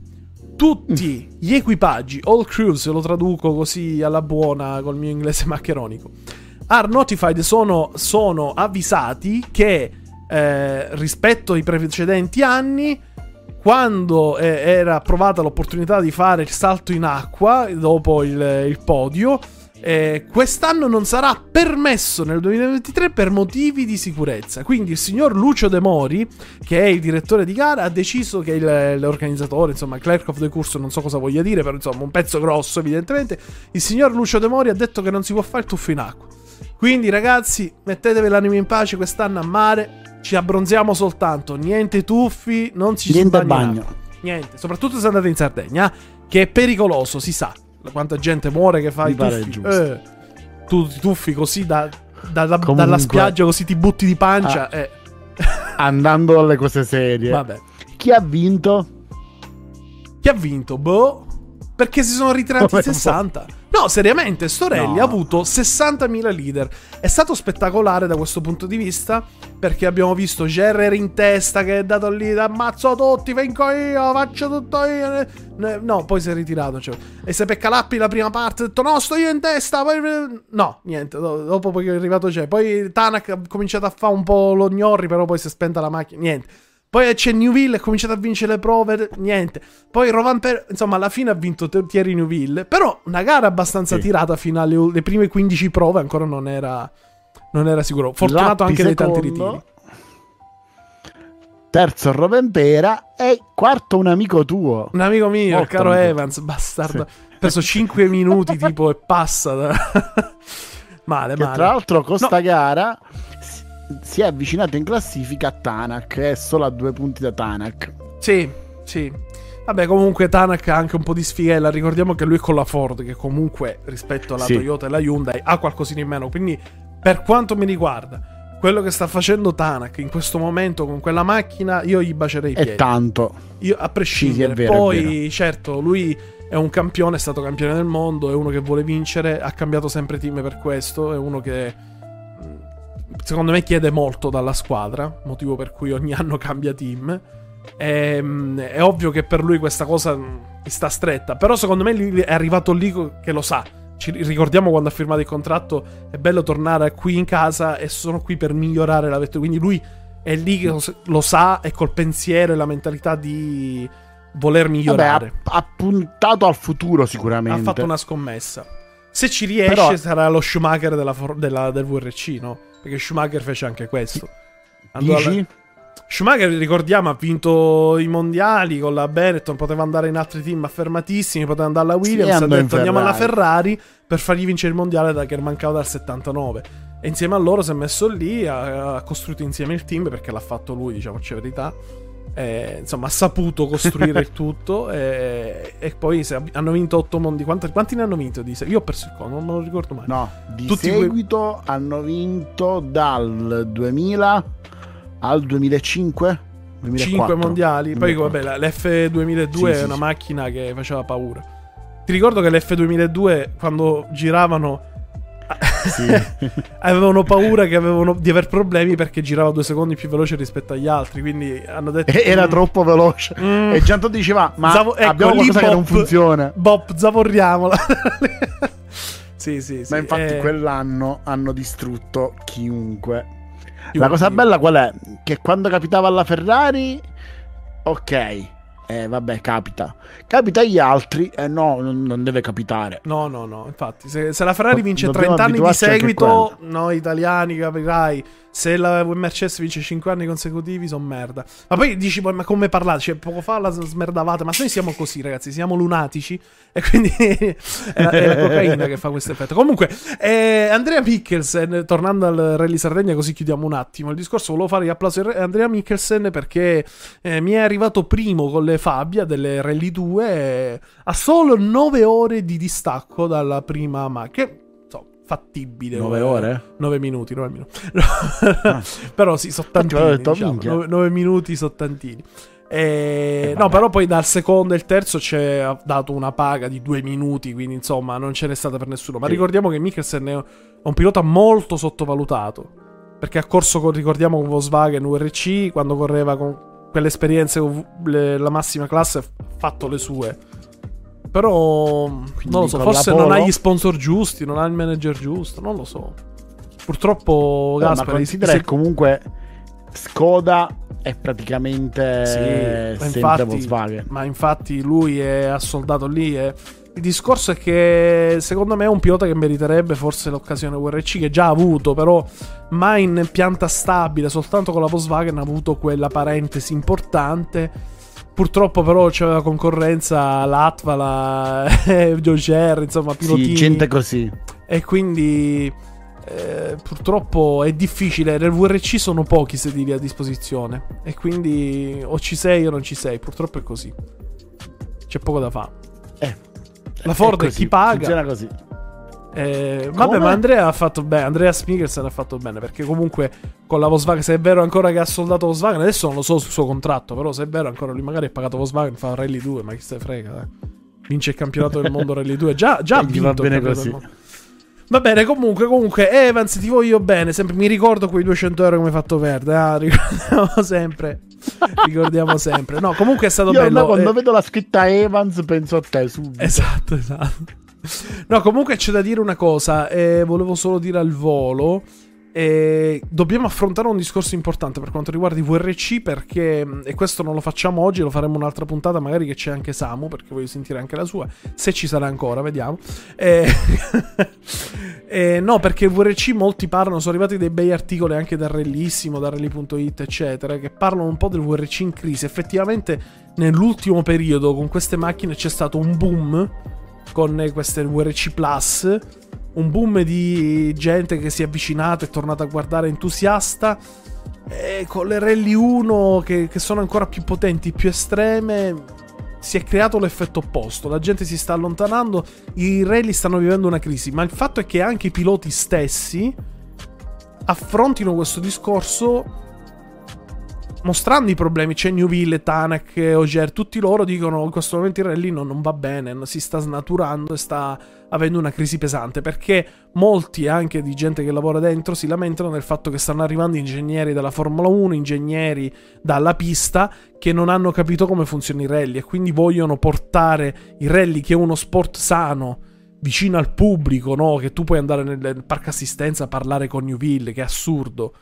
[0.56, 6.10] Tutti gli equipaggi, all crews, lo traduco così alla buona col mio inglese maccheronico,
[6.66, 9.90] are notified, sono, sono avvisati che
[10.32, 12.98] eh, rispetto ai precedenti anni
[13.60, 19.38] quando eh, era approvata l'opportunità di fare il salto in acqua dopo il, il podio,
[19.78, 24.64] eh, quest'anno non sarà permesso nel 2023 per motivi di sicurezza.
[24.64, 26.26] Quindi il signor Lucio De Mori,
[26.64, 30.48] che è il direttore di gara, ha deciso che il- l'organizzatore, insomma, clerk of the
[30.48, 33.38] course, non so cosa voglia dire, però insomma, un pezzo grosso evidentemente,
[33.72, 35.98] il signor Lucio De Mori ha detto che non si può fare il tuffo in
[35.98, 36.26] acqua.
[36.76, 42.96] Quindi ragazzi, mettetevi l'anima in pace quest'anno a mare, ci abbronziamo soltanto, niente tuffi, non
[42.96, 43.94] ci Niente si bagna in bagno.
[44.22, 45.92] Niente, soprattutto se andate in Sardegna,
[46.28, 47.52] che è pericoloso, si sa.
[47.92, 49.61] Quanta gente muore che fa Mi i tuffi.
[49.64, 50.00] Eh,
[50.68, 51.88] tu ti tuffi così da-
[52.30, 54.70] dalla, Comunque- dalla spiaggia, così ti butti di pancia.
[54.70, 54.76] Ah.
[54.76, 54.90] eh,
[55.76, 57.30] Andando alle cose serie.
[57.30, 57.58] vabbè.
[57.96, 58.87] Chi ha vinto?
[60.20, 60.78] Chi ha vinto?
[60.78, 61.26] Boh.
[61.74, 63.44] Perché si sono ritirati Come 60.
[63.72, 65.00] No, seriamente, Storelli No.
[65.00, 66.68] ha avuto 60.000 leader.
[67.00, 69.24] È stato spettacolare da questo punto di vista.
[69.62, 74.48] Perché abbiamo visto Gerrer in testa che è dato lì, ammazzo tutti, vengo io, faccio
[74.48, 75.26] tutto io.
[75.80, 76.80] No, poi si è ritirato.
[76.80, 76.96] Cioè.
[77.24, 79.82] E se Peccalappi la prima parte ha detto no, sto io in testa.
[79.85, 80.00] Poi...
[80.50, 81.18] No, niente.
[81.18, 82.48] do- Dopo poi è arrivato c'è.
[82.48, 85.80] Poi Tanak ha cominciato a fare un po' lo gnorri, però poi si è spenta
[85.80, 86.20] la macchina.
[86.20, 86.46] Niente.
[86.92, 89.62] Poi c'è Newville, ha cominciato a vincere le prove, niente.
[89.90, 92.66] Poi Rovan Per, insomma, alla fine ha vinto Thierry Newville.
[92.66, 94.02] Però una gara abbastanza Sì.
[94.02, 96.90] tirata fino alle le prime 15 prove, ancora non era,
[97.52, 98.12] non era sicuro.
[98.12, 99.70] Fortunato Lappi anche dai tanti secondo, ritiri.
[101.70, 104.90] Terzo Rovempera e quarto un amico tuo.
[104.92, 106.05] Un amico mio, Molto caro amico.
[106.09, 107.02] Evans, bastardo.
[107.05, 107.07] Ha
[107.38, 109.55] preso 5 minuti tipo e passa.
[111.05, 111.55] male, Che male.
[111.57, 112.98] tra l'altro con sta gara
[114.02, 117.92] si- è avvicinato in classifica a Tanak, è solo a due punti da Tanak.
[118.18, 118.48] Sì,
[118.85, 119.12] sì.
[119.64, 121.70] Vabbè, comunque Tanak ha anche un po' di sfigella.
[121.70, 124.55] Ricordiamo che lui con la Ford, che comunque rispetto alla Sì.
[124.55, 126.28] Toyota e alla Hyundai ha qualcosina in meno.
[126.28, 126.59] Quindi,
[127.00, 131.83] per quanto mi riguarda, quello che sta facendo Tanak in questo momento con quella macchina,
[131.83, 132.76] io gli bacerei i È piedi.
[132.76, 133.35] tanto.
[133.59, 134.55] Io a prescindere.
[134.55, 136.16] Sì, vero, Poi, certo, lui
[136.48, 139.87] è un campione, è stato campione del mondo, è uno che vuole vincere, ha cambiato
[139.88, 141.72] sempre team per questo, è uno che
[143.25, 147.20] secondo me chiede molto dalla squadra, motivo per cui ogni anno cambia team.
[147.77, 150.14] Ehm, è ovvio che per lui questa cosa
[150.62, 151.92] gli sta stretta, però secondo me
[152.25, 153.62] è arrivato lì che lo sa.
[153.96, 158.20] Ci ricordiamo quando ha firmato il contratto, è bello tornare qui in casa e sono
[158.20, 159.38] qui per migliorare la vettura.
[159.46, 159.81] Quindi lui
[160.25, 163.88] è lì che lo sa e col pensiero e la mentalità di
[164.35, 165.33] voler Vabbè, migliorare.
[165.44, 167.62] ha, ha puntato al futuro ha sicuramente.
[167.62, 168.64] fatto una scommessa.
[169.11, 172.59] Se ci riesce, Però- sarà lo Schumacher della della- del VRC, no?
[172.82, 174.28] Perché Schumacher fece anche questo.
[174.92, 175.46] Andò alla- Dici?
[176.08, 181.46] Schumacher, ricordiamo, ha vinto i mondiali con la Benetton, poteva andare in altri team affermatissimi,
[181.46, 184.72] poteva andare alla Williams, ha andò in detto andiamo alla Ferrari." Ferrari per fargli vincere
[184.72, 186.62] il mondiale da che mancava dal 79.
[187.00, 190.30] E insieme a loro si è messo lì, ha, ha costruito insieme il team perché
[190.30, 191.72] l'ha fatto lui, diciamoci la verità.
[192.34, 194.90] E, insomma, ha saputo costruire il tutto.
[194.90, 197.44] E, e poi se- hanno vinto 8 mondi.
[197.44, 198.42] Quanti, quanti ne hanno vinto?
[198.42, 200.04] Di Io ho perso il conto, non me lo ricordo mai.
[200.06, 204.44] No, di Tutti seguito hanno vinto dal 2000
[205.20, 206.38] al 2005.
[206.80, 207.26] 2004.
[207.26, 207.92] 5 mondiali.
[207.96, 208.40] Poi, 2004.
[208.40, 210.00] vabbè, la- l'F2002 Sì, è una sì.
[210.00, 211.44] macchina che faceva paura.
[212.04, 214.80] Ti ricordo che l'F2002, quando giravano,
[215.87, 216.07] Sì.
[216.81, 220.87] avevano paura che avevano, di aver problemi perché girava due secondi più veloce rispetto agli
[220.88, 221.20] altri.
[221.20, 222.12] Quindi hanno detto.
[222.12, 223.35] Era "Mm, troppo veloce.
[223.38, 226.52] mm, E Gianto diceva: Ma Zavo- ecco, abbiamo qualcosa che non funziona.
[226.55, 227.76] Bob, zavorriamola.
[229.37, 229.92] sì, sì, sì.
[229.92, 233.24] Ma infatti, eh, quell'anno hanno distrutto chiunque.
[233.24, 234.90] chiunque- La cosa bella qual è?
[235.24, 237.00] Che quando capitava alla Ferrari,
[237.83, 238.46] ok,
[238.86, 239.94] eh, vabbè, capita.
[240.26, 243.00] Capita agli altri, e no, non, non deve capitare.
[243.04, 246.96] No, no, no, infatti, se, se la Ferrari vince dobbiamo 30 anni di seguito, noi
[246.96, 251.44] italiani capirai, se la Mercedes vince 5 anni consecutivi, sono merda.
[251.68, 253.00] Ma poi dici, "Poi, ma come parlate?
[253.00, 256.38] Cioè, poco fa la smerdavate, ma noi siamo così, ragazzi, siamo lunatici,
[256.70, 257.56] e quindi è,
[257.94, 259.54] la, è la cocaina che fa questo effetto.
[259.54, 259.88] Comunque,
[260.20, 264.84] eh, Andrea Mikkelsen, tornando al Rally Sardegna, così chiudiamo un attimo il discorso, volevo fare
[264.84, 266.84] gli applausi a Andrea Mikkelsen perché
[267.22, 272.04] eh, mi è arrivato primo con le Fabia delle Rally 2 eh, a solo 9
[272.04, 274.46] ore di distacco dalla prima macchina.
[274.46, 275.96] Che so, fattibile.
[275.98, 276.62] 9 eh, ore?
[276.78, 277.80] 9 minuti, 9 minuti.
[279.14, 280.16] però sì, sono Infatti avevo tantini.
[280.16, 280.70] detto, Diciamo, minchia.
[280.72, 282.22] 9, 9 minuti sono tantini.
[282.68, 286.80] Eh, no, però poi dal secondo e il terzo ci ha dato una paga di
[286.80, 289.18] due minuti, quindi insomma non ce n'è stata per nessuno.
[289.18, 289.32] Ma Sì.
[289.32, 290.44] ricordiamo che Mikkelsen è
[290.82, 292.80] un pilota molto sottovalutato.
[293.18, 296.58] Perché ha corso, con, ricordiamo, con Volkswagen URC, quando correva con
[296.92, 297.61] quelle esperienze
[298.05, 299.22] le- la massima classe, ha
[299.57, 300.38] fatto le sue.
[301.31, 305.61] Però, non lo so, forse non ha gli sponsor giusti, non ha il manager giusto,
[305.61, 306.12] non lo so.
[306.85, 309.20] Purtroppo, Eh, ma Gaspari, considera se- che comunque
[309.92, 310.68] Skoda
[311.00, 314.05] è praticamente Sì, ma sempre infatti- Volkswagen.
[314.09, 316.37] Ma infatti lui è assoldato lì.
[316.37, 316.55] E...
[316.94, 321.31] Il discorso è che secondo me è un pilota che meriterebbe forse l'occasione WRC che
[321.31, 322.24] già ha avuto, però
[322.70, 327.70] mai in pianta stabile, soltanto con la Volkswagen ha avuto quella parentesi importante.
[328.35, 331.66] Purtroppo però c'era la concorrenza, l'Atvala,
[332.20, 333.48] Joger, insomma, pilotini.
[333.48, 334.31] Sì, gente così.
[334.66, 335.72] E quindi
[336.24, 338.38] eh, purtroppo è difficile.
[338.38, 341.00] Nel VRC sono pochi sedili a disposizione.
[341.02, 343.18] E quindi o ci sei o non ci sei.
[343.18, 343.92] Purtroppo è così.
[345.07, 345.72] C'è poco da fare.
[346.18, 346.37] Eh,
[347.04, 347.96] La Ford è così, chi paga.
[347.96, 348.48] Funziona così.
[349.34, 351.24] Eh, vabbè, ma Andrea ha fatto bene.
[351.24, 352.60] Andrea Smiggelsen ha fatto bene.
[352.60, 353.30] Perché comunque
[353.66, 356.38] con la Volkswagen, se è vero ancora che ha soldato Volkswagen, adesso non lo so
[356.38, 357.14] sul suo contratto.
[357.14, 359.62] Però se è vero ancora lui magari è pagato Volkswagen, fa un Rally 2.
[359.62, 360.70] Ma chi se frega, dai.
[361.08, 362.54] Vince il campionato del mondo Rally 2.
[362.54, 363.94] Già, già ha vinto va bene così.
[364.92, 367.33] Va bene, comunque, comunque, Evans, ti voglio bene.
[367.33, 369.57] Sempre, mi ricordo quei 200 euro che mi hai fatto perdere.
[369.57, 371.20] Ah, ricordiamo sempre.
[371.87, 372.78] ricordiamo sempre.
[372.78, 373.81] No, comunque è stato Io bello.
[373.81, 376.42] no, quando eh, vedo la scritta Evans penso a te subito.
[376.42, 377.52] Esatto, esatto.
[378.26, 379.88] No, comunque c'è da dire una cosa.
[379.88, 381.85] eh, volevo solo dire al volo.
[382.32, 387.34] Eh, dobbiamo affrontare un discorso importante per quanto riguarda i VRC perché, e questo non
[387.34, 390.78] lo facciamo oggi, lo faremo un'altra puntata, magari che c'è anche Samu, perché voglio sentire
[390.78, 392.78] anche la sua, se ci sarà ancora, vediamo.
[393.16, 393.46] Eh,
[395.06, 399.18] eh, no, perché il VRC molti parlano, sono arrivati dei bei articoli anche da Rallissimo,
[399.18, 402.24] da Rally.it, eccetera, che parlano un po' del VRC in crisi.
[402.24, 403.00] Effettivamente
[403.36, 406.50] nell'ultimo periodo con queste macchine c'è stato un boom
[407.12, 408.98] con queste VRC Plus,
[409.54, 413.78] un boom di gente che si è avvicinata e è tornata a guardare entusiasta.
[414.48, 418.74] E con le Rally 1 che, che sono ancora più potenti, più estreme,
[419.42, 423.80] si è creato l'effetto opposto, la gente si sta allontanando, i rally stanno vivendo una
[423.80, 426.32] crisi, ma il fatto è che anche i piloti stessi
[427.44, 429.40] affrontino questo discorso
[430.82, 431.74] mostrando i problemi.
[431.74, 436.14] C'è Newville, Tanak, Ogier, tutti loro dicono in questo momento il rally non, va bene,
[436.26, 441.32] si sta snaturando e sta avendo una crisi pesante perché molti anche di gente che
[441.32, 446.34] lavora dentro si lamentano del fatto che stanno arrivando ingegneri dalla Formula 1, ingegneri dalla
[446.34, 451.20] pista che non hanno capito come funziona il rally e quindi vogliono portare il rally
[451.20, 452.58] che è uno sport sano
[453.02, 454.36] vicino al pubblico, no?
[454.36, 458.14] Che tu puoi andare nel parco assistenza a parlare con Newville, che è assurdo.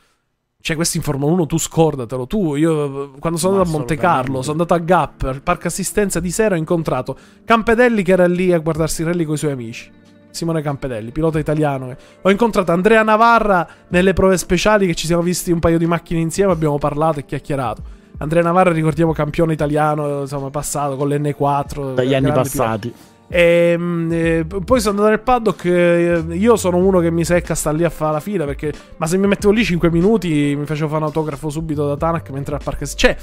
[0.61, 2.27] Cioè, questo in Formula 1 tu scordatelo.
[2.27, 6.19] Tu, io quando sono andato a Monte Carlo, sono andato a Gap, al parco assistenza
[6.19, 9.51] di sera, ho incontrato Campedelli che era lì a guardarsi i rally con i suoi
[9.51, 9.91] amici.
[10.29, 11.95] Simone Campedelli, pilota italiano.
[12.21, 16.21] Ho incontrato Andrea Navarra nelle prove speciali che ci siamo visti un paio di macchine
[16.21, 17.99] insieme, abbiamo parlato e chiacchierato.
[18.19, 21.95] Andrea Navarra, ricordiamo, campione italiano, insomma, passato con l'N4.
[21.95, 22.89] Dagli anni passati.
[22.89, 23.09] Pilota.
[23.33, 25.65] E, ehm, e, poi sono andato nel paddock.
[25.65, 28.45] Eh, io sono uno che mi secca, sta lì a fare la fila.
[28.45, 31.95] Perché, ma se mi mettevo lì 5 minuti, mi facevo fare un autografo subito da
[31.95, 32.85] Tanak mentre al parco.
[32.85, 33.15] Cioè,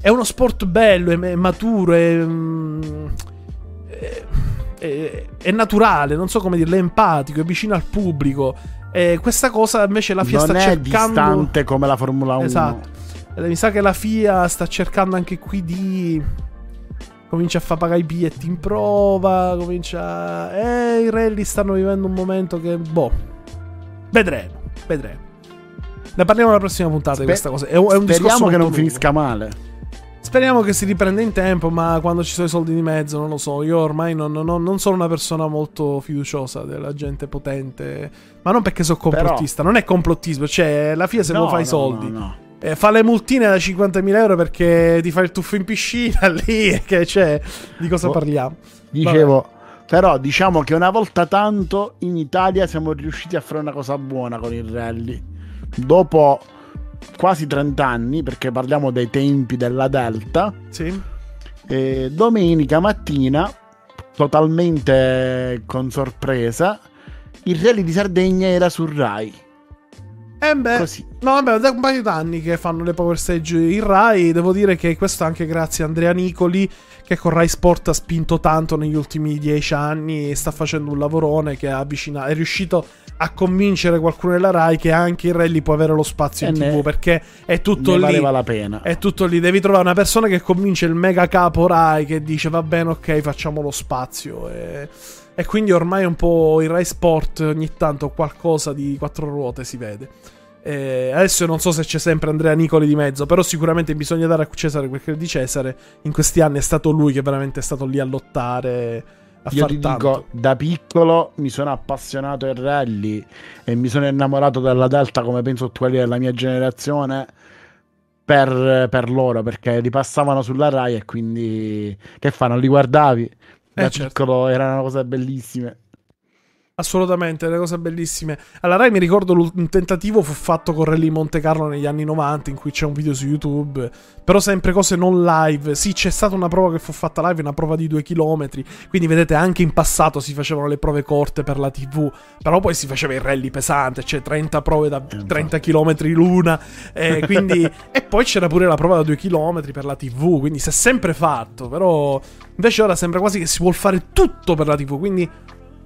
[0.00, 2.80] è uno sport bello, è, è maturo, mm,
[3.88, 4.24] è,
[4.78, 6.14] è, è, naturale.
[6.14, 8.54] Non so come dirlo, è empatico, è vicino al pubblico.
[8.92, 11.20] E questa cosa invece la FIA non sta cercando.
[11.20, 12.44] Non è distante come la Formula 1.
[12.44, 12.88] Esatto.
[13.38, 16.22] Mi sa che la FIA sta cercando anche qui di
[17.28, 20.52] comincia a far pagare i biglietti in prova, comincia...
[20.96, 22.76] Eh, i rally stanno vivendo un momento che...
[22.76, 23.10] Boh,
[24.10, 24.52] vedremo,
[24.86, 25.24] vedremo.
[26.14, 27.66] Ne parliamo alla prossima puntata Sper- di questa cosa.
[27.66, 28.74] È, è un speriamo che non lungo.
[28.74, 29.64] finisca male.
[30.20, 33.28] Speriamo che si riprenda in tempo, ma quando ci sono i soldi di mezzo, non
[33.28, 33.62] lo so.
[33.62, 38.10] Io ormai non, non, non sono una persona molto fiduciosa della gente potente.
[38.42, 39.68] Ma non perché sono complottista, Però...
[39.68, 40.48] non è complottismo.
[40.48, 42.10] Cioè, la FIA se no, vuole fare i soldi.
[42.10, 45.64] No, no eh, fa le multine da 50.000 euro perché ti fa il tuffo in
[45.64, 46.82] piscina lì.
[46.84, 47.40] Che c'è,
[47.78, 48.56] di cosa oh, parliamo?
[48.90, 49.84] Dicevo, Vabbè.
[49.86, 54.38] però diciamo che una volta tanto in Italia siamo riusciti a fare una cosa buona
[54.38, 55.22] con il rally.
[55.76, 56.40] Dopo
[57.16, 60.52] quasi 30 anni, perché parliamo dei tempi della Delta.
[60.70, 61.00] Sì.
[61.68, 63.48] Eh, domenica mattina,
[64.16, 66.80] totalmente con sorpresa,
[67.44, 69.32] il rally di Sardegna era su Rai.
[70.50, 71.04] Eh beh, Così.
[71.20, 74.32] no, vabbè, da un paio d'anni che fanno le power stage in Rai.
[74.32, 76.68] Devo dire che questo anche grazie a Andrea Nicoli,
[77.04, 80.30] che con Rai Sport ha spinto tanto negli ultimi dieci anni.
[80.30, 82.86] E sta facendo un lavorone che ha avvicinato, è riuscito
[83.18, 86.56] a convincere qualcuno della Rai che anche il rally può avere lo spazio e in
[86.56, 88.02] tv perché è tutto ne lì.
[88.02, 88.82] valeva la pena.
[88.82, 89.40] È tutto lì.
[89.40, 93.20] Devi trovare una persona che convince il mega capo Rai che dice va bene, ok,
[93.20, 94.48] facciamo lo spazio.
[94.50, 94.88] E
[95.38, 99.76] e quindi ormai un po' il Rai Sport ogni tanto qualcosa di quattro ruote si
[99.76, 100.08] vede.
[100.66, 104.42] E adesso non so se c'è sempre Andrea Nicoli di mezzo, però sicuramente bisogna dare
[104.42, 105.76] a Cesare quel che è di Cesare.
[106.02, 109.04] In questi anni è stato lui che veramente è stato lì a lottare.
[109.44, 110.08] A Io ti tanto.
[110.08, 113.24] dico, da piccolo mi sono appassionato ai rally
[113.62, 117.28] e mi sono innamorato della Delta come penso quelli della mia generazione.
[118.24, 122.56] Per, per, loro perché li passavano sulla Rai e quindi che fanno?
[122.56, 123.30] Li guardavi?
[123.76, 124.08] da eh, certo.
[124.08, 125.76] piccolo erano cose bellissime.
[126.78, 128.38] Assolutamente, le cose bellissime.
[128.60, 132.50] Alla Rai mi ricordo un tentativo fu fatto con Rally Monte Carlo negli anni 90
[132.50, 133.90] in cui c'è un video su YouTube,
[134.22, 135.74] però sempre cose non live.
[135.74, 139.08] Sì, c'è stata una prova che fu fatta live, una prova di due chilometri, quindi
[139.08, 142.12] vedete anche in passato si facevano le prove corte per la TV,
[142.42, 146.60] però poi si faceva il rally pesante, cioè 30 prove da 30 km l'una,
[146.92, 147.64] eh, quindi...
[147.90, 150.72] e poi c'era pure la prova da due chilometri per la TV, quindi si è
[150.72, 152.20] sempre fatto, però
[152.54, 155.30] invece ora sembra quasi che si vuol fare tutto per la TV, quindi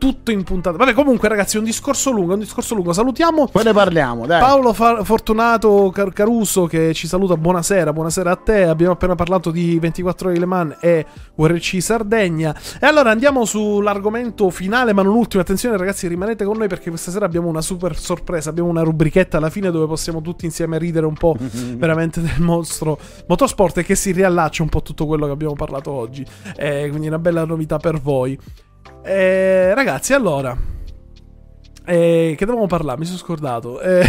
[0.01, 0.79] tutto in puntata.
[0.79, 2.33] Vabbè, comunque, ragazzi, un discorso lungo.
[2.33, 2.95] Un discorso lungo.
[2.95, 3.47] Salutiamo.
[3.49, 4.27] Poi ne parliamo.
[4.27, 4.41] Dai.
[4.41, 7.37] Paolo Fa- Fortunato Car- Caruso che ci saluta.
[7.37, 8.63] Buonasera, buonasera a te.
[8.65, 12.57] Abbiamo appena parlato di 24 ore di Le Mans e URC Sardegna.
[12.81, 15.43] E allora andiamo sull'argomento finale, ma non ultimo.
[15.43, 18.49] Attenzione, ragazzi, rimanete con noi perché questa sera abbiamo una super sorpresa.
[18.49, 21.37] Abbiamo una rubrichetta alla fine dove possiamo tutti insieme ridere un po'
[21.77, 25.91] veramente del mostro motorsport e che si riallaccia un po' tutto quello che abbiamo parlato
[25.91, 26.25] oggi.
[26.57, 28.39] Eh, quindi una bella novità per voi.
[29.03, 30.57] Eh, ragazzi, allora.
[31.85, 32.99] Eh, che dovevamo parlare?
[32.99, 33.81] Mi sono scordato.
[33.81, 34.07] Eh.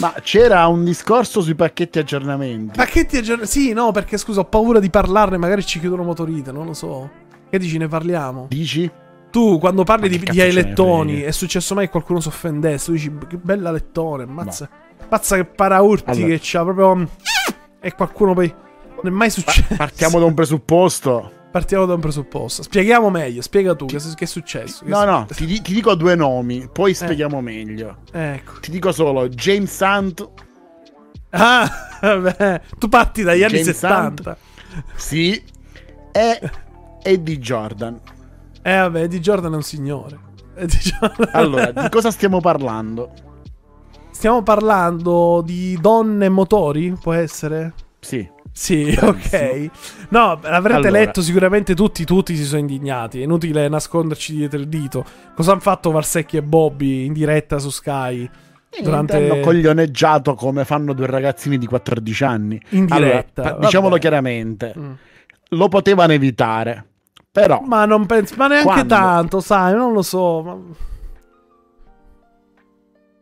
[0.00, 2.76] Ma c'era un discorso sui pacchetti aggiornamenti.
[2.76, 3.52] Pacchetti aggiornamenti?
[3.52, 5.36] Sì, no, perché scusa, ho paura di parlarne.
[5.36, 7.08] Magari ci chiudono motorite, non lo so.
[7.48, 8.46] Che dici, ne parliamo?
[8.48, 8.90] Dici?
[9.30, 12.86] Tu, quando parli di, di ai lettoni, è successo mai che qualcuno si offendesse?
[12.86, 14.68] Tu dici, che bella lettone, mazza.
[15.08, 16.26] Mazza che paraurti allora.
[16.26, 17.08] che c'ha proprio.
[17.78, 18.52] E qualcuno poi.
[19.02, 19.76] Non è mai successo.
[19.76, 21.38] Partiamo da un presupposto.
[21.50, 22.62] Partiamo da un presupposto.
[22.62, 23.42] Spieghiamo meglio.
[23.42, 24.84] Spiega tu che, che è successo.
[24.84, 26.94] Che no, è no, ti, ti, dico due nomi, poi eh.
[26.94, 27.42] spieghiamo eh.
[27.42, 27.96] meglio.
[28.12, 28.60] Ecco.
[28.60, 30.28] Ti dico solo James Hunt.
[31.30, 31.68] Ah,
[32.00, 32.60] vabbè.
[32.78, 34.28] Tu parti dagli James anni 70.
[34.30, 34.36] Hunt.
[34.94, 35.42] Sì.
[36.12, 36.50] e
[37.02, 38.00] Eddie Jordan.
[38.62, 40.18] Eh vabbè, di Jordan è un signore.
[40.54, 43.12] Eddie Jordan- Allora, di cosa stiamo parlando?
[44.12, 46.96] Stiamo parlando di donne motori?
[47.00, 47.72] Può essere?
[47.98, 48.38] Sì.
[48.52, 49.70] Sì, ok.
[50.10, 50.90] No, l'avrete Allora.
[50.90, 53.20] letto sicuramente tutti, tutti si sono indignati.
[53.20, 55.04] È inutile nasconderci dietro il dito.
[55.34, 58.28] Cosa hanno fatto Varsecchi e Bobby in diretta su Sky?
[58.82, 62.60] Durante- Hanno coglioneggiato come fanno due ragazzini di 14 anni.
[62.70, 64.00] In diretta, Allora, pa- diciamolo vabbè.
[64.00, 64.92] chiaramente, Mm.
[65.50, 66.84] lo potevano evitare.
[67.32, 68.86] Però, Ma non penso, ma neanche Quando?
[68.94, 70.42] tanto, sai, non lo so.
[70.42, 70.58] ma-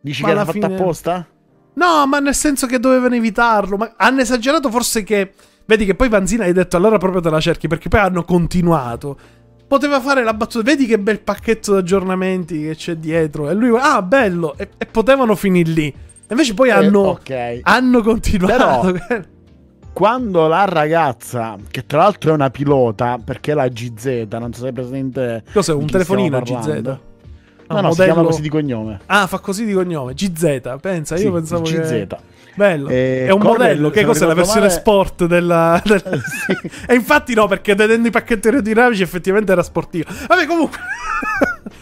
[0.01, 1.27] dici ma che fatta fine- apposta?
[1.79, 3.77] No, ma nel senso che dovevano evitarlo.
[3.77, 5.31] Ma hanno esagerato forse che.
[5.65, 9.17] Vedi che poi Vanzina hai detto allora proprio te la cerchi perché poi hanno continuato.
[9.65, 10.63] Poteva fare la battuta.
[10.63, 13.49] Vedi che bel pacchetto di aggiornamenti che c'è dietro.
[13.49, 14.55] E lui, ah, bello.
[14.57, 15.93] E, e potevano finire lì.
[16.27, 17.59] Invece poi Eh, hanno, ok.
[17.61, 18.97] hanno continuato.
[19.93, 24.69] Quando la ragazza, che tra l'altro è una pilota, perché la GZ, non so se
[24.69, 25.43] è presente.
[25.53, 25.73] Cos'è?
[25.73, 26.97] Un telefonino GZ?
[27.71, 28.99] Ah, No, no, si modello- chiama così di cognome.
[29.05, 30.13] Ah, fa così di cognome.
[30.13, 30.77] GZ.
[30.81, 31.89] Pensa, io Sì, pensavo GZ.
[31.89, 32.07] che.
[32.55, 32.89] Bello.
[32.89, 33.89] Eh, è un corre- modello.
[33.91, 35.79] Che cos'è la versione male- sport della.
[35.85, 36.69] del- Sì.
[36.87, 40.09] E infatti no, perché vedendo i pacchetti aerodinamici effettivamente era sportivo.
[40.27, 40.77] Vabbè, comunque.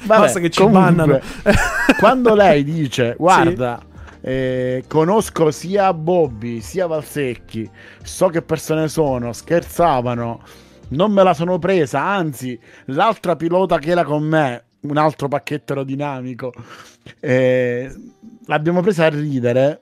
[0.03, 1.19] Vabbè, Basta che ci comunque, bannano.
[1.99, 3.79] quando lei dice, guarda,
[4.21, 7.69] eh, conosco sia Bobby sia Valsecchi,
[8.03, 10.41] so che persone sono, scherzavano,
[10.89, 15.73] non me la sono presa, anzi, l'altra pilota che era con me, un altro pacchetto
[15.73, 16.53] aerodinamico,
[17.19, 17.93] eh,
[18.45, 19.81] l'abbiamo presa a ridere.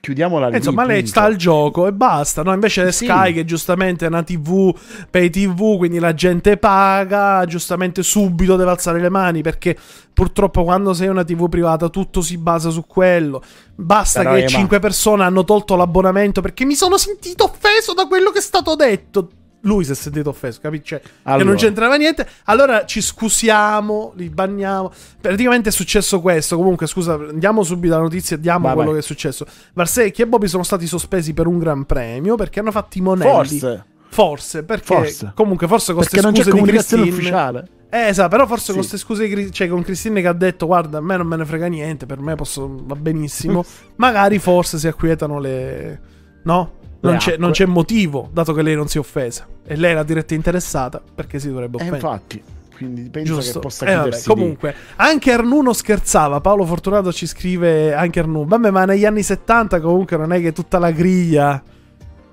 [0.00, 0.54] Chiudiamola lì.
[0.54, 2.42] Eh, Insomma, lei sta al gioco e basta.
[2.42, 2.52] No?
[2.52, 3.04] Invece Sì.
[3.04, 4.74] Sky, che giustamente è una TV,
[5.08, 7.44] pay TV, quindi la gente paga.
[7.44, 9.76] Giustamente subito deve alzare le mani perché
[10.12, 13.40] purtroppo quando sei una TV privata tutto si basa su quello.
[13.76, 18.06] Basta Però, che Ema- 5 persone hanno tolto l'abbonamento perché mi sono sentito offeso da
[18.08, 19.30] quello che è stato detto.
[19.64, 20.84] Lui si è sentito offeso, capisci?
[20.84, 21.44] Cioè, Che Allora.
[21.44, 22.26] non c'entrava niente.
[22.44, 24.90] Allora ci scusiamo, li banniamo.
[25.20, 26.56] Praticamente è successo questo.
[26.56, 28.98] Comunque, scusa, andiamo subito alla notizia e diamo Vai, quello vai.
[29.00, 29.46] che è successo.
[29.74, 33.30] Varsecchi e Bobby sono stati sospesi per un gran premio perché hanno fatto i monelli.
[33.58, 35.32] Forse, Forse, perché Forse.
[35.36, 37.02] comunque forse con queste non c'è scuse di Christine.
[37.02, 37.68] ufficiale.
[37.90, 38.88] Eh, esatto, però forse con Sì.
[38.88, 41.44] queste scuse di cioè con Christine che ha detto "Guarda, a me non me ne
[41.44, 43.64] frega niente, per me posso va benissimo".
[43.96, 46.00] Magari forse si acquietano le
[46.42, 46.72] no?
[47.00, 49.46] Non c'è, non c'è motivo, dato che lei non si è offesa.
[49.64, 51.96] E lei era diretta interessata, perché si dovrebbe E offendere.
[52.06, 52.42] infatti,
[52.76, 53.52] quindi penso Giusto.
[53.54, 56.40] che possa Eh, vabbè, comunque, anche Arnuno scherzava.
[56.40, 58.46] Paolo Fortunato ci scrive anche Arnuno.
[58.46, 61.62] Vabbè, ma negli anni 70 comunque non è che tutta la griglia.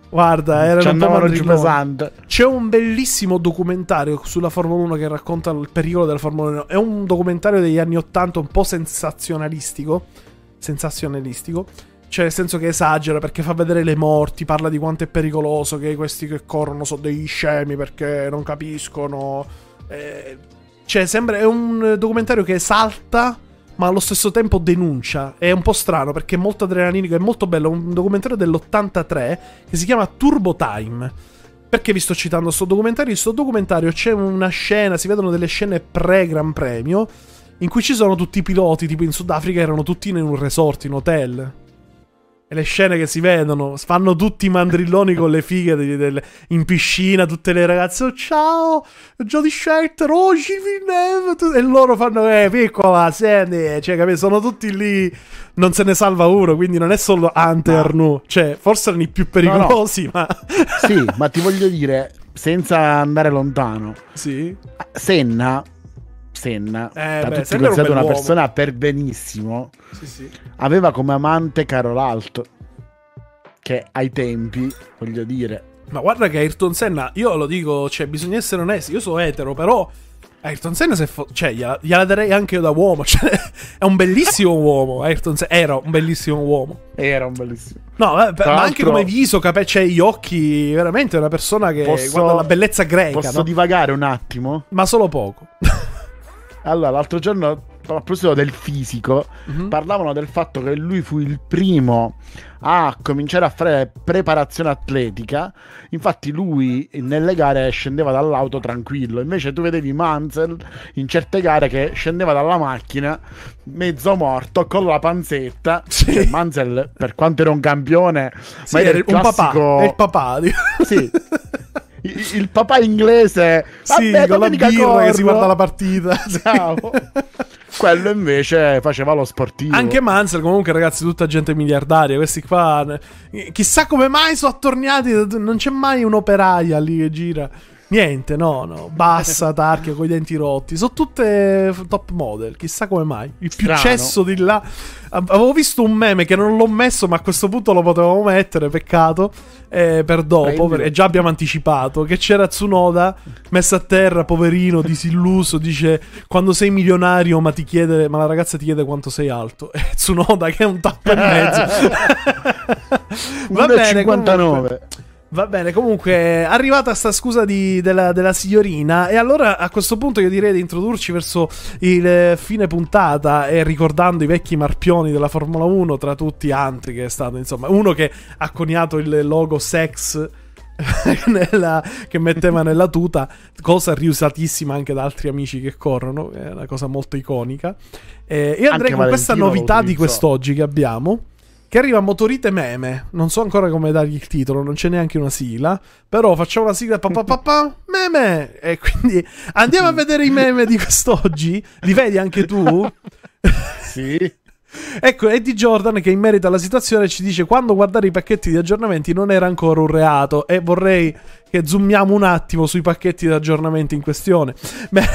[0.10, 2.12] Guarda, erano Ci un po' giù pesante.
[2.26, 6.68] C'è un bellissimo documentario sulla Formula 1 che racconta il pericolo della Formula 1.
[6.68, 10.06] È un documentario degli anni 80 un po' sensazionalistico.
[10.60, 11.66] Sensazionalistico.
[12.10, 15.78] Cioè, nel senso che esagera perché fa vedere le morti, parla di quanto è pericoloso,
[15.78, 19.46] che questi che corrono sono degli scemi perché non capiscono.
[19.88, 20.38] Eh,
[20.86, 21.38] cioè, sembra.
[21.38, 23.38] È un documentario che esalta,
[23.76, 25.36] ma allo stesso tempo denuncia.
[25.38, 27.70] È un po' strano perché è molto adrenalinico, è molto bello.
[27.70, 29.38] È un documentario dell'83
[29.70, 31.36] che si chiama Turbo Time.
[31.70, 33.12] Perché vi sto citando questo documentario?
[33.12, 37.08] In questo documentario c'è una scena, si vedono delle scene pre-Gran Premio,
[37.58, 40.86] in cui ci sono tutti i piloti, tipo in Sudafrica erano tutti in un resort,
[40.86, 41.52] in hotel.
[42.50, 46.24] E le scene che si vedono, fanno tutti i mandrilloni con le fighe de- del-
[46.50, 48.86] in piscina, tutte le ragazze, oh, ciao,
[49.18, 54.16] Jody Schechter, oh, Villeneuve, e loro fanno, eh, piccola, senti, cioè, capito?
[54.16, 55.14] Sono tutti lì,
[55.56, 57.80] non se ne salva uno, quindi non è solo Ante No.
[57.80, 60.26] Arnoux, cioè, forse erano i più pericolosi, ma...
[60.86, 64.56] Sì, ma ti voglio dire, senza andare lontano, sì.
[64.94, 65.62] Senna,
[66.38, 70.30] Senna, Eh, da beh, tutti era un considerato una persona per benissimo, Sì, sì.
[70.58, 72.41] aveva come amante Carol Alt,
[73.62, 78.38] che ai tempi, voglio dire, Ma guarda che Ayrton Senna, io lo dico, cioè, bisogna
[78.38, 79.89] essere onesti, io sono etero, però
[80.41, 83.30] Ayrton Senna se fo- cioè, gliela, gliela darei anche io da uomo, cioè,
[83.78, 86.80] è un bellissimo uomo, Ayrton Senna, era un bellissimo uomo.
[86.95, 87.80] era un bellissimo.
[87.95, 91.84] No, Tra ma anche come viso, cape- cioè, gli occhi, veramente è una persona che
[91.84, 93.44] Posso- guarda la bellezza greca, Posso no?
[93.44, 94.65] divagare un attimo?
[94.69, 95.48] ma solo poco.
[96.68, 99.70] Allora, l'altro giorno, a proposito del fisico, Mhm.
[99.70, 102.18] parlavano del fatto che lui fu il primo
[102.62, 105.54] a cominciare a fare preparazione atletica.
[105.92, 109.22] Infatti, lui nelle gare scendeva dall'auto tranquillo.
[109.22, 110.58] Invece, tu vedevi Mansell
[110.96, 113.18] in certe gare che scendeva dalla macchina
[113.63, 115.84] mezzo morto con la panzetta.
[115.88, 116.12] Sì.
[116.13, 118.34] Cioè, Mansell, per quanto era un campione,
[118.65, 120.40] Sì, ma era era il un papà, classico- è il papà.
[120.42, 120.54] di-
[120.84, 121.10] Sì.
[122.16, 124.72] Il, il papà inglese, sì, "Vabbè, con la birra che
[125.14, 126.20] si corro." guarda la partita.
[126.44, 126.92] Bravo.
[127.78, 129.76] Quello invece faceva lo sportivo.
[129.76, 132.16] Anche Mansell, comunque, ragazzi, tutta gente miliardaria.
[132.18, 132.98] Questi qua.
[133.32, 135.12] eh, Chissà come mai sono attorniati.
[135.38, 137.50] Non c'è mai un'operaia lì che gira.
[137.90, 138.90] Niente, no, no.
[138.94, 140.75] Bassa, tarchia, coi denti rotti.
[140.75, 142.58] Sono tutte top model.
[142.58, 143.27] Chissà come mai.
[143.40, 143.79] Il più Strano.
[143.79, 144.62] cesso di là.
[145.10, 148.67] Avevo visto un meme che non l'ho messo, ma a questo punto lo potevamo mettere.
[148.69, 149.31] Peccato.
[149.69, 150.44] eh, per dopo.
[150.46, 150.67] Prendilo.
[150.67, 152.04] per- e già abbiamo anticipato.
[152.04, 153.15] Che c'era Tsunoda
[153.52, 155.58] messo a terra, poverino, disilluso.
[155.58, 158.10] Dice: Quando sei milionario, ma ti chiede.
[158.10, 159.71] Ma la ragazza ti chiede quanto sei alto.
[159.77, 161.62] E Tsunoda, che è un tappo e mezzo.
[163.52, 164.06] Va bene, 1,59.
[164.06, 164.81] comunque.
[165.30, 170.21] Va bene, comunque arrivata sta scusa di- della, della signorina e allora a questo punto
[170.21, 171.50] io direi di introdurci verso
[171.80, 176.94] il eh, fine puntata e ricordando i vecchi marpioni della Formula 1 tra tutti Antri
[176.94, 180.30] che è stato insomma uno che ha coniato il logo sex
[181.28, 183.28] nella- che metteva nella tuta,
[183.62, 187.75] cosa riusatissima anche da altri amici che corrono, è una cosa molto iconica.
[188.25, 191.19] Eh, io andrei con questa Valentino lo novità di quest'oggi che abbiamo.
[191.70, 193.08] Che arriva Motorite Meme.
[193.12, 195.80] Non so ancora come dargli il titolo, non c'è neanche una sigla.
[196.08, 198.60] Però facciamo la sigla pa, pa, pa, pa, meme.
[198.60, 201.63] E quindi andiamo a vedere i meme di quest'oggi.
[201.82, 202.90] Li vedi anche tu?
[203.82, 204.32] Sì.
[205.00, 208.58] Ecco, Eddie Jordan che in merito alla situazione ci dice quando guardare i pacchetti di
[208.58, 211.15] aggiornamenti non era ancora un reato e vorrei
[211.50, 214.54] che zoomiamo un attimo sui pacchetti di aggiornamenti in questione.
[214.90, 215.06] Beh,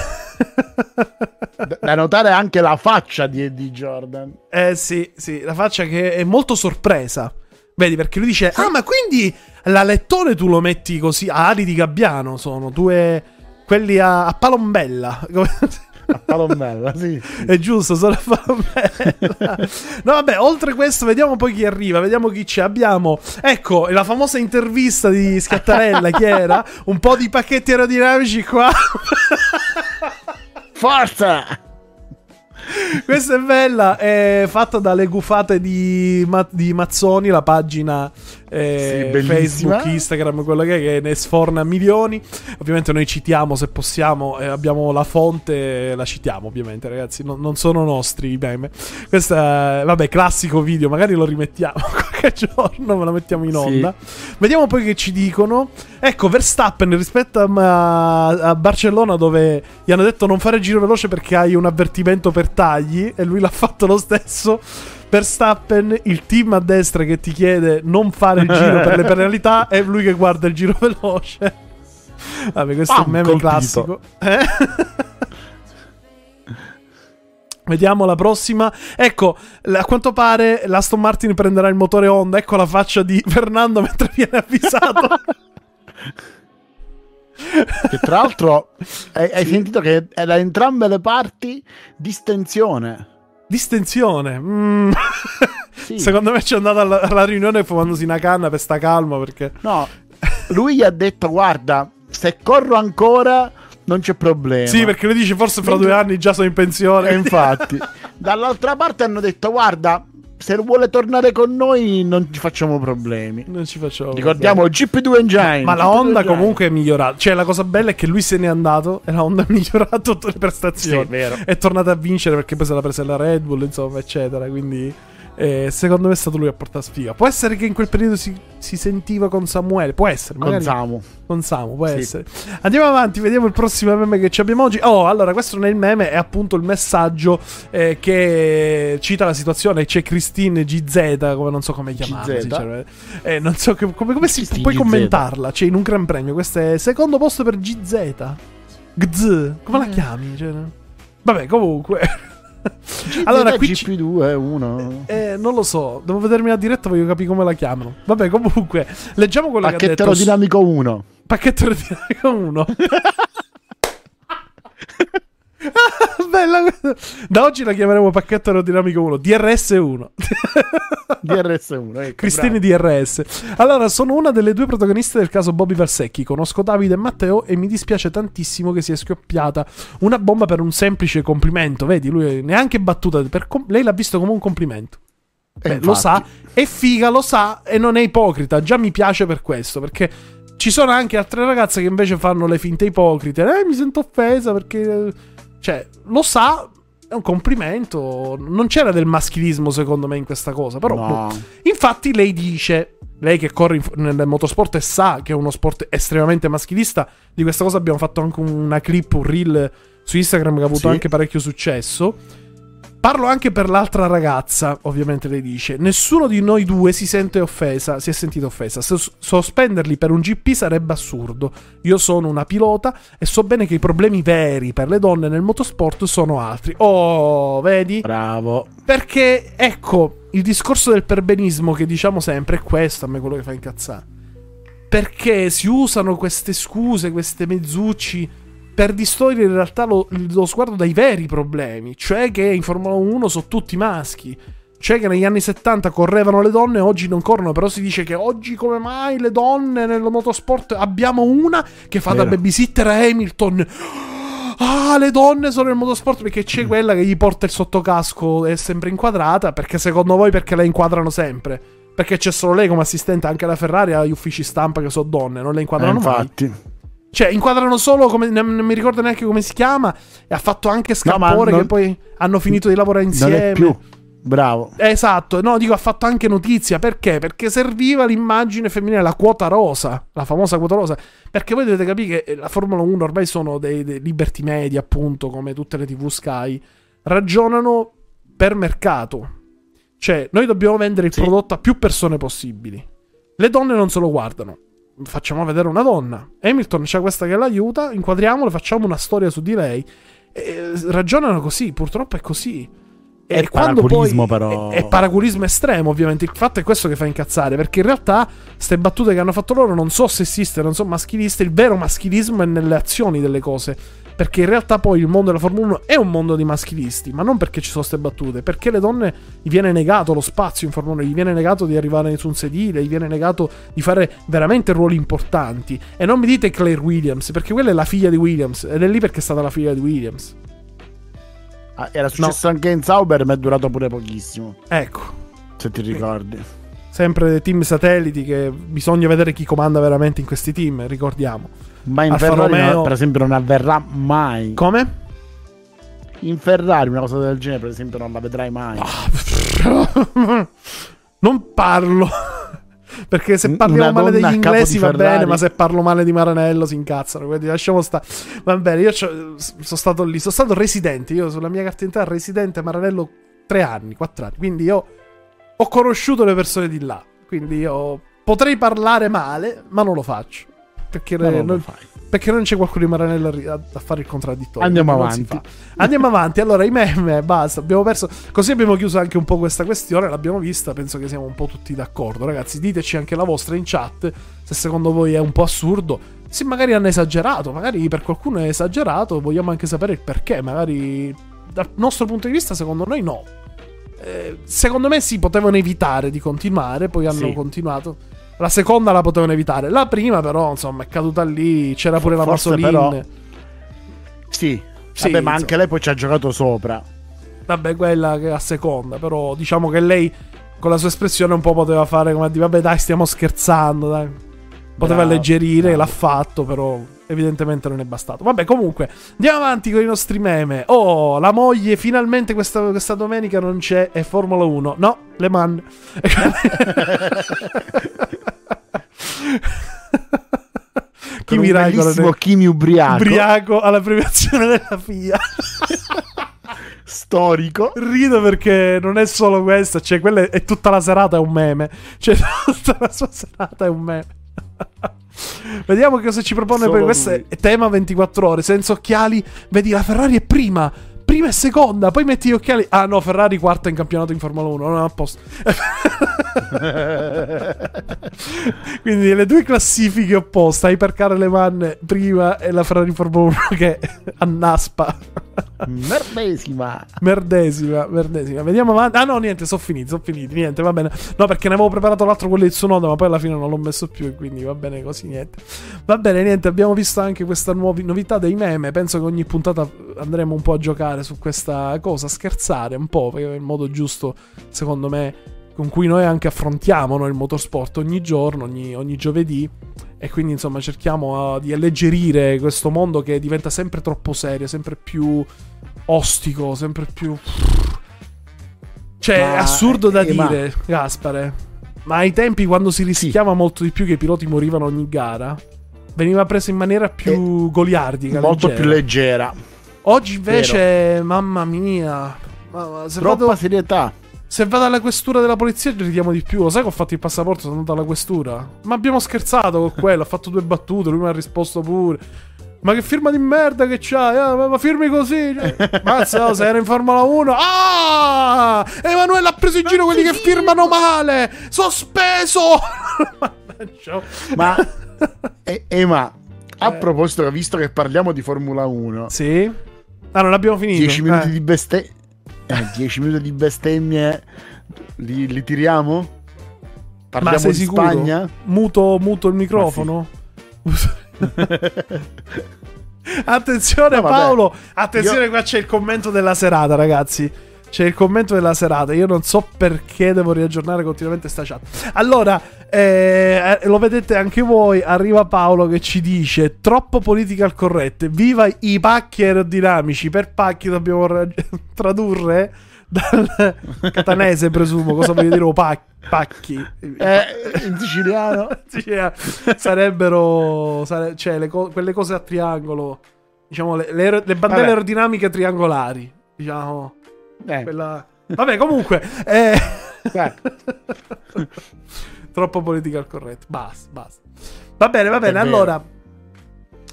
[1.80, 4.32] Da- notare anche la faccia di Eddie Jordan.
[4.50, 7.32] eh sì, sì, la faccia che è molto sorpresa.
[7.74, 11.74] Vedi, perché lui dice, ah ma quindi l'alettone tu lo metti così, a ali di
[11.74, 13.22] gabbiano sono, due...
[13.64, 15.26] quelli a, a palombella.
[16.04, 17.18] A palombella, sì.
[17.22, 17.44] sì.
[17.46, 19.56] È giusto, sono a bella.
[20.02, 22.60] No, vabbè, oltre questo, vediamo poi chi arriva, vediamo chi c'è.
[22.60, 26.62] Abbiamo, ecco, la famosa intervista di Scattarella, chi era?
[26.86, 28.68] Un po' di pacchetti aerodinamici qua.
[30.82, 31.44] Forza!
[33.04, 38.10] Questa è bella, è fatta dalle gufate di, Ma- di Mazzoni, la pagina
[38.53, 39.22] eh, Sì.
[39.22, 42.20] Facebook, Instagram, quello che, è, che ne sforna milioni.
[42.59, 47.57] Ovviamente noi citiamo se possiamo, eh, abbiamo la fonte, la citiamo ovviamente ragazzi, non, non
[47.57, 48.70] sono nostri i meme.
[49.09, 51.74] Questa è, vabbè, classico video, magari lo rimettiamo
[52.20, 53.57] qualche giorno, me lo mettiamo in Sì.
[53.57, 53.94] onda.
[54.38, 55.70] Vediamo poi che ci dicono.
[55.98, 61.36] Ecco, Verstappen rispetto a, a Barcellona dove gli hanno detto non fare giro veloce perché
[61.36, 64.61] hai un avvertimento per tagli e lui l'ha fatto lo stesso.
[65.12, 69.68] Verstappen, il team a destra che ti chiede non fare il giro per le penalità
[69.68, 71.54] e lui che guarda il giro veloce.
[72.50, 73.48] Vabbè, questo è un Pam, meme colpito.
[73.48, 74.00] classico.
[74.20, 74.38] Eh?
[77.66, 78.72] Vediamo la prossima.
[78.96, 82.38] Ecco, a quanto pare l'Aston Martin prenderà il motore Honda.
[82.38, 85.08] Ecco la faccia di Fernando mentre viene avvisato.
[87.90, 88.70] Che tra l'altro
[89.12, 91.62] hai, hai sentito che è da entrambe le parti
[91.98, 93.11] distensione.
[93.53, 94.38] Distensione.
[94.38, 94.92] Mm.
[95.82, 95.98] Sì.
[95.98, 99.50] Secondo me c'è andato alla, alla riunione fumandosi una canna per sta calma perché...
[99.62, 99.88] No,
[100.50, 103.50] lui gli ha detto guarda, se corro ancora
[103.84, 104.68] non c'è problema.
[104.68, 107.09] Sì, perché lui dice forse fra due anni già sono in pensione.
[107.09, 107.78] E infatti,
[108.16, 110.05] dall'altra parte hanno detto guarda,
[110.43, 113.45] se vuole tornare con noi non ci facciamo problemi.
[113.47, 114.12] Non ci facciamo...
[114.12, 115.62] Ricordiamo GP2 Engine.
[115.62, 116.36] Ma la GP2 Honda Engine.
[116.36, 117.16] comunque è migliorata.
[117.16, 120.18] Cioè, la cosa bella è che lui se n'è andato e la Honda ha migliorato
[120.18, 121.05] tutte le prestazioni.
[121.05, 121.36] Sì, vero.
[121.45, 124.47] È tornata a vincere perché poi se l'ha presa la Red Bull, insomma, eccetera.
[124.49, 124.93] Quindi,
[125.34, 127.14] eh, secondo me è stato lui a portare sfiga.
[127.14, 129.92] Può essere che in quel periodo si, si sentiva con Samuele.
[129.94, 131.00] Può essere, con Samu.
[131.26, 131.94] con Samu, può Sì.
[131.94, 132.24] essere.
[132.60, 134.78] Andiamo avanti, vediamo il prossimo meme che ci abbiamo oggi.
[134.82, 139.32] Oh, allora, questo non è il meme, è appunto il messaggio eh, che cita la
[139.34, 139.84] situazione.
[139.84, 142.84] C'è Christine GZ, come non so come chiamarla.
[143.22, 144.78] Eh, non so che- come, come si puoi GZ.
[144.80, 145.50] commentarla.
[145.50, 146.34] C'è in un gran premio.
[146.34, 148.34] Questo è secondo posto per GZ.
[148.94, 149.90] GZ, come la Eh.
[149.90, 150.36] chiami?
[150.36, 150.52] Cioè,
[151.22, 152.00] vabbè, comunque.
[153.24, 155.04] Allora, qui ci- GP2 1.
[155.06, 157.94] eh, non lo so, devo vedermi la diretta, voglio capire come la chiamano.
[158.04, 160.02] Vabbè, comunque, leggiamo quello che ha Pacchetto detto.
[160.04, 161.04] aerodinamico 1.
[161.26, 162.66] Pacchetto aerodinamico 1.
[166.30, 166.64] Bella.
[167.28, 170.10] Da oggi la chiameremo pacchetto aerodinamico 1, DRS 1.
[171.20, 172.00] DRS 1.
[172.00, 172.58] Ecco, Cristini.
[172.58, 173.22] DRS.
[173.56, 176.24] Allora, sono una delle due protagoniste del caso Bobby Valsecchi.
[176.24, 179.64] Conosco Davide e Matteo e mi dispiace tantissimo che sia scoppiata
[180.00, 181.86] una bomba per un semplice complimento.
[181.86, 183.22] Vedi, lui neanche battuta.
[183.22, 184.98] per com- lei l'ha visto come un complimento.
[185.60, 188.62] Eh, Beh, lo sa, è figa, lo sa e non è ipocrita.
[188.62, 190.10] Già mi piace per questo, perché
[190.56, 193.42] ci sono anche altre ragazze che invece fanno le finte ipocrite.
[193.42, 195.30] Eh, mi sento offesa perché...
[195.62, 196.68] Cioè, lo sa,
[197.08, 198.36] è un complimento.
[198.36, 200.96] Non c'era del maschilismo secondo me in questa cosa, però...
[200.96, 201.06] boh.
[201.06, 201.42] No.
[201.62, 203.82] Infatti lei dice, lei che corre in-
[204.14, 208.20] nel motorsport e sa che è uno sport estremamente maschilista, di questa cosa abbiamo fatto
[208.20, 209.70] anche una clip, un reel
[210.02, 210.86] su Instagram che ha avuto Sì.
[210.88, 212.16] anche parecchio successo.
[213.03, 215.74] Parlo anche per l'altra ragazza, ovviamente lei dice.
[215.76, 218.80] Nessuno di noi due si sente offesa, si è sentito offesa.
[218.80, 221.53] Sos- sospenderli per un GP sarebbe assurdo.
[221.82, 225.42] Io sono una pilota e so bene che i problemi veri per le donne nel
[225.42, 226.74] motorsport sono altri.
[226.76, 228.03] Oh, vedi?
[228.03, 228.68] Bravo.
[228.84, 233.42] Perché, ecco, il discorso del perbenismo che diciamo sempre è questo, a me quello che
[233.42, 234.07] fa incazzare.
[234.88, 238.30] Perché si usano queste scuse, queste mezzucci
[238.74, 243.28] per distogliere in realtà lo, lo, sguardo dai veri problemi, cioè che in Formula 1
[243.28, 244.36] sono tutti maschi.
[244.82, 248.02] Cioè che negli anni 70 correvano le donne e oggi non corrono, però si dice
[248.02, 252.24] che oggi come mai le donne nel motorsport abbiamo una che fa Vero.
[252.24, 253.66] da babysitter a Hamilton.
[254.58, 258.56] Ah, le donne sono nel motorsport perché c'è quella che gli porta il sottocasco è
[258.56, 261.60] sempre inquadrata, perché secondo voi perché la inquadrano sempre?
[261.94, 265.42] Perché c'è solo lei come assistente anche alla Ferrari agli uffici stampa che sono donne,
[265.42, 266.44] non le inquadrano eh, infatti.
[266.48, 266.71] mai.
[267.14, 268.30] Cioè, inquadrano solo come.
[268.30, 269.94] Non mi ricordo neanche come si chiama.
[270.26, 273.52] E ha fatto anche Scarpore no, non, che poi hanno finito di lavorare insieme.
[273.52, 273.76] Più.
[274.24, 274.72] Bravo.
[274.78, 276.78] Esatto, no, dico, ha fatto anche notizia.
[276.78, 277.18] Perché?
[277.18, 280.96] Perché serviva l'immagine femminile, la quota rosa, la famosa quota rosa.
[281.30, 285.28] Perché voi dovete capire che la Formula 1 ormai sono dei, dei liberty media, appunto,
[285.28, 286.58] come tutte le TV Sky.
[287.02, 287.92] Ragionano
[288.34, 289.40] per mercato.
[289.98, 291.20] Cioè, noi dobbiamo vendere il sì.
[291.20, 292.82] prodotto a più persone possibili.
[293.36, 294.56] Le donne non se lo guardano
[295.05, 296.28] facciamo vedere una donna.
[296.40, 299.84] Hamilton c'è questa che l'aiuta, inquadriamola, facciamo una storia su di lei.
[300.32, 302.68] E ragionano così, purtroppo è così.
[303.26, 304.70] E è quando poi però...
[304.70, 306.24] è, è paraculismo estremo, ovviamente.
[306.24, 307.57] Il fatto è questo che fa incazzare.
[307.57, 311.43] Perché in realtà queste battute che hanno fatto loro non so sessiste, non so maschiliste.
[311.43, 313.76] Il vero maschilismo è nelle azioni delle cose.
[314.14, 317.22] Perché in realtà poi il mondo della Formula 1 è un mondo di maschilisti, ma
[317.22, 320.72] non perché ci sono queste battute, perché le donne gli viene negato lo spazio in
[320.72, 324.12] Formula 1, gli viene negato di arrivare su un sedile, gli viene negato di fare
[324.26, 325.80] veramente ruoli importanti.
[325.96, 328.88] E non mi dite Claire Williams, perché quella è la figlia di Williams, ed è
[328.88, 330.36] lì perché è stata la figlia di Williams.
[331.74, 332.54] Ah, era successo no.
[332.54, 334.56] anche in Sauber, ma è durato pure pochissimo.
[334.68, 335.20] Ecco.
[335.56, 336.38] Se ti ricordi.
[336.90, 341.48] Sempre dei team satelliti che bisogna vedere chi comanda veramente in questi team, ricordiamo.
[341.84, 342.82] Ma in Alfa Ferrari, Romeo...
[342.82, 344.54] per esempio, non avverrà mai.
[344.54, 345.00] Come?
[346.20, 348.78] In Ferrari una cosa del genere, per esempio, non la vedrai mai.
[351.18, 352.08] non parlo.
[353.08, 356.74] Perché se parliamo male degli inglesi va bene, ma se parlo male di Maranello si
[356.74, 357.26] incazzano.
[357.26, 358.04] Quindi lasciamo stare.
[358.44, 361.12] Va bene, io sono stato lì, sono stato residente.
[361.14, 363.08] Io sulla mia carta d'identità residente a Maranello
[363.46, 364.36] tre anni, quattro anni.
[364.36, 364.86] Quindi io
[365.56, 367.02] ho conosciuto le persone di là.
[367.26, 370.46] Quindi io potrei parlare male, ma non lo faccio.
[370.99, 371.64] Perché, non, non,
[372.12, 374.68] perché non c'è qualcuno di Maranello a, a, fare il contraddittorio.
[374.68, 375.40] Andiamo avanti.
[375.76, 376.43] Andiamo avanti.
[376.43, 377.61] Allora, i meme, basta.
[377.61, 378.07] Abbiamo perso.
[378.30, 380.11] Così abbiamo chiuso anche un po' questa questione.
[380.11, 380.74] L'abbiamo vista.
[380.74, 382.26] Penso che siamo un po' tutti d'accordo.
[382.26, 384.12] Ragazzi, diteci anche la vostra in chat.
[384.43, 385.99] Se secondo voi è un po' assurdo.
[386.28, 387.51] Se magari hanno esagerato.
[387.51, 389.18] Magari per qualcuno è esagerato.
[389.18, 390.43] Vogliamo anche sapere il perché.
[390.43, 391.14] Magari
[391.51, 393.24] dal nostro punto di vista, secondo noi, no.
[394.01, 396.88] Eh, secondo me sì, potevano evitare di continuare.
[396.88, 397.32] Poi hanno sì.
[397.32, 397.97] continuato.
[398.43, 399.70] La seconda la potevano evitare.
[399.70, 401.74] La prima, però, insomma, è caduta lì.
[401.76, 402.61] C'era pure la Masolin.
[402.61, 403.01] Però...
[404.30, 404.61] Sì,
[404.93, 406.82] sì Vabbè, ma anche lei poi ci ha giocato sopra.
[407.47, 408.97] Vabbè, quella che è a seconda.
[408.97, 410.12] Però diciamo che lei
[410.59, 413.88] con la sua espressione un po' poteva fare come a dire, vabbè, dai, stiamo scherzando,
[413.88, 414.09] dai.
[414.76, 415.76] Poteva bravo, alleggerire, bravo.
[415.76, 418.24] l'ha fatto, però evidentemente non è bastato.
[418.24, 420.64] Vabbè, comunque, andiamo avanti con i nostri meme.
[420.66, 424.74] Oh, la moglie finalmente questa, questa domenica non c'è, è Formula 1.
[424.78, 425.30] No, Le
[429.40, 431.24] Mans.
[431.24, 435.18] Kimi Raikkonen Kimi ubriaco ubriaco alla premiazione della FIA
[436.84, 441.32] storico rido perché non è solo questa cioè quella è tutta la serata è un
[441.32, 444.06] meme cioè tutta la sua serata è un meme
[445.66, 448.42] Vediamo cosa ci propone Solo per questo è tema 24 ore.
[448.42, 450.72] Senza occhiali, vedi la Ferrari è prima.
[451.12, 452.64] Prima e seconda, poi metti gli occhiali.
[452.70, 454.66] Ah no, Ferrari quarta in campionato in Formula 1.
[454.66, 455.20] Non è a posto.
[458.80, 463.78] Quindi le due classifiche opposte, Hypercar Le Mans prima e la Ferrari Formula 1 che
[464.18, 464.96] annaspa.
[465.66, 466.84] Merdesima.
[467.00, 468.42] Merdesima, merdesima.
[468.42, 468.96] Vediamo avanti.
[468.96, 470.34] Ah no, niente, sono finiti, sono finiti.
[470.34, 470.90] Niente, va bene.
[471.16, 473.56] No, perché ne avevo preparato l'altro quello di Tsunoda, ma poi alla fine non l'ho
[473.56, 475.38] messo più e quindi va bene così, niente.
[475.84, 478.72] Va bene, niente, abbiamo visto anche questa nuovi- novità dei meme.
[478.72, 483.11] Penso che ogni puntata andremo un po' a giocare su questa cosa, scherzare un po',
[483.11, 484.14] perché è il modo giusto,
[484.48, 485.14] secondo me,
[485.55, 489.48] con cui noi anche affrontiamo no, il motorsport ogni giorno, ogni, ogni giovedì.
[489.98, 494.76] E quindi insomma cerchiamo uh, di alleggerire questo mondo che diventa sempre troppo serio, sempre
[494.76, 495.24] più
[495.84, 497.16] ostico, sempre più...
[498.98, 500.62] Cioè, ma, assurdo da eh, dire, ma...
[500.66, 501.34] Gaspare.
[501.84, 503.36] Ma ai tempi, quando si rischiava sì.
[503.36, 505.36] molto di più che i piloti morivano ogni gara,
[505.94, 508.20] veniva presa in maniera più eh, goliardica.
[508.20, 508.61] Molto leggera.
[508.61, 509.34] più leggera.
[509.82, 511.04] Oggi invece, Vero.
[511.04, 512.16] mamma mia,
[512.52, 513.92] Ma, ma se Troppa vado, serietà.
[514.26, 516.42] se vado alla questura della polizia ridiamo di più.
[516.44, 518.48] Lo sai che ho fatto il passaporto, sono andato alla questura?
[518.62, 521.98] Ma abbiamo scherzato con quello, ho fatto due battute, lui mi ha risposto pure.
[522.60, 524.16] Ma che firma di merda che c'hai?
[524.16, 525.34] Ah, ma, ma firmi così?
[525.36, 527.34] Cioè, Mazza, oh, se era in Formula 1.
[527.36, 528.64] Ah!
[528.84, 531.28] Emanuele ha preso in giro quelli che firmano male!
[531.48, 532.40] Sospeso!
[534.36, 534.54] Ma,
[535.42, 536.12] e, e ma,
[536.58, 536.72] a Eh.
[536.78, 539.50] proposito, visto che parliamo di Formula 1, Sì?
[540.11, 540.78] Ah, non abbiamo finito.
[540.80, 541.30] 10 minuti Eh.
[541.30, 541.90] di bestemmie.
[542.46, 544.22] Eh, 10 minuti di bestemmie
[544.96, 545.98] li, li tiriamo?
[546.00, 546.09] Ma
[547.09, 547.82] Parliamo sei di sicuro?
[547.90, 548.28] Spagna?
[548.44, 550.07] Muto, muto il microfono?
[553.24, 554.03] attenzione No.
[554.03, 557.30] Paolo, attenzione Io- qua c'è il commento della serata ragazzi.
[557.72, 558.92] C'è il commento della serata.
[558.92, 561.90] Io non so perché devo riaggiornare continuamente sta chat.
[561.94, 564.82] Allora, eh, eh, lo vedete anche voi.
[564.82, 568.06] Arriva Paolo che ci dice: Troppo political correct.
[568.10, 570.10] Viva i pacchi aerodinamici.
[570.10, 571.26] Per pacchi dobbiamo ra-
[571.74, 572.52] tradurre
[572.88, 573.56] dal
[573.90, 574.94] catanese, presumo.
[574.94, 575.42] Cosa voglio dire?
[575.42, 576.62] o pac- pacchi.
[576.78, 577.22] Eh,
[577.64, 578.48] in siciliano?
[578.84, 579.12] Eh,
[579.56, 583.00] sarebbero sare- cioè, le co- quelle cose a triangolo
[583.48, 584.68] diciamo le, le le bandele Vabbè.
[584.68, 586.94] aerodinamiche triangolari diciamo
[587.46, 588.06] Eh, quella...
[588.26, 589.58] vabbè comunque eh...
[592.32, 594.20] troppo political correct basta basta
[594.76, 595.44] va bene va bene vero.
[595.44, 595.84] allora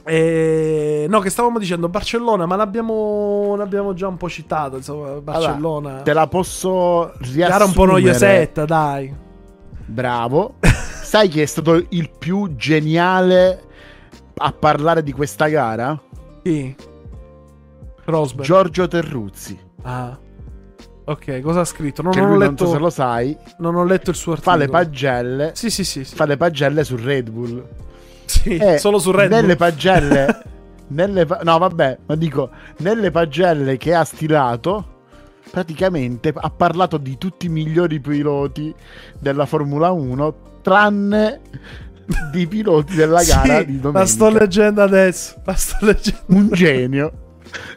[0.05, 6.01] eh, no che stavamo dicendo Barcellona ma l'abbiamo, l'abbiamo già un po' citato insomma Barcellona
[6.01, 7.49] te la posso riassumere.
[7.49, 9.27] gara un po' noiosetta dai
[9.89, 10.55] Bravo.
[10.61, 13.63] Sai chi è stato il più geniale
[14.35, 15.99] a parlare di questa gara?
[16.43, 16.75] chi?
[18.05, 19.59] Rosberg Giorgio Terruzzi.
[19.83, 20.17] ah
[21.11, 23.83] ok cosa ha scritto non, non ho letto non so se lo sai, Non ho
[23.83, 24.57] letto il suo articolo.
[24.57, 26.03] fa le pagelle, Sì, sì, sì.
[26.03, 26.15] sì.
[26.15, 27.65] fa le pagelle su Red Bull.
[28.25, 29.57] Sì, Eh, solo su Red Nelle Bull.
[29.57, 30.41] pagelle
[30.89, 34.97] nelle pa- no, vabbè, ma dico, nelle pagelle che ha stilato
[35.51, 38.73] praticamente ha parlato di tutti i migliori piloti
[39.19, 41.41] della Formula 1 tranne
[42.31, 43.99] di piloti della gara Sì, di domenica.
[43.99, 45.41] la sto leggendo adesso.
[45.45, 46.21] La sto leggendo.
[46.27, 47.11] un genio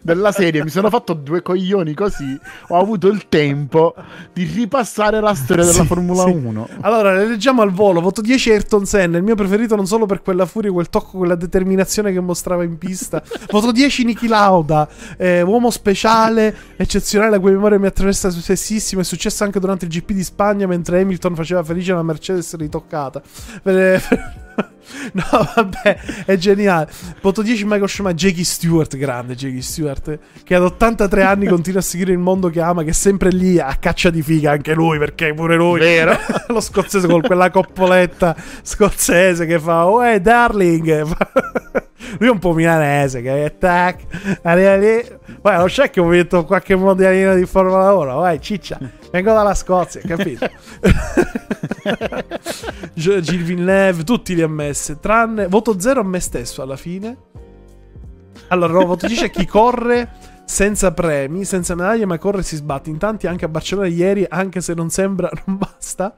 [0.03, 0.62] della serie.
[0.62, 2.39] Mi sono fatto due coglioni così.
[2.68, 3.95] Ho avuto il tempo
[4.33, 6.31] di ripassare la storia della Sì, Formula sì.
[6.31, 6.68] 1.
[6.81, 8.01] Allora, le leggiamo al volo.
[8.01, 11.35] Voto 10 Ayrton Senna, il mio preferito non solo per quella furia, quel tocco, quella
[11.35, 13.23] determinazione che mostrava in pista.
[13.51, 19.01] Voto 10 Niki Lauda, eh, uomo speciale, eccezionale, la cui memoria mi attraversa spessissimo.
[19.01, 23.23] È successo anche durante il GP di Spagna, mentre Hamilton faceva felice la Mercedes ritoccata.
[23.62, 24.51] Per-
[25.12, 25.24] No,
[25.55, 26.88] vabbè, è geniale.
[27.20, 31.82] Voto 10 Michael Schumacher, Jackie Stewart, grande Jackie Stewart, che ad 83 anni continua a
[31.82, 34.98] seguire il mondo che ama, che è sempre lì a caccia di figa, anche lui,
[34.98, 35.80] perché pure lui.
[35.80, 36.16] Vero.
[36.48, 41.05] Lo scozzese con quella coppoletta scozzese che fa, oh, darling.
[42.18, 44.03] lui è un po' milanese, che è tac,
[44.42, 45.20] arriva lì.
[45.40, 48.78] Guarda, lo c'è che ho vinto qualche mondialino di Formula 1, vai, ciccia.
[49.11, 50.48] Vengo dalla Scozia, capito?
[52.95, 57.16] Gilles Villeneuve, tutti li ha messi, tranne voto 0 a me stesso alla fine.
[58.49, 60.11] Allora, no, voto 10 a chi corre
[60.45, 62.91] senza premi, senza medaglie, ma corre e si sbatte.
[62.91, 66.14] In tanti anche a Barcellona ieri, anche se non sembra, non basta.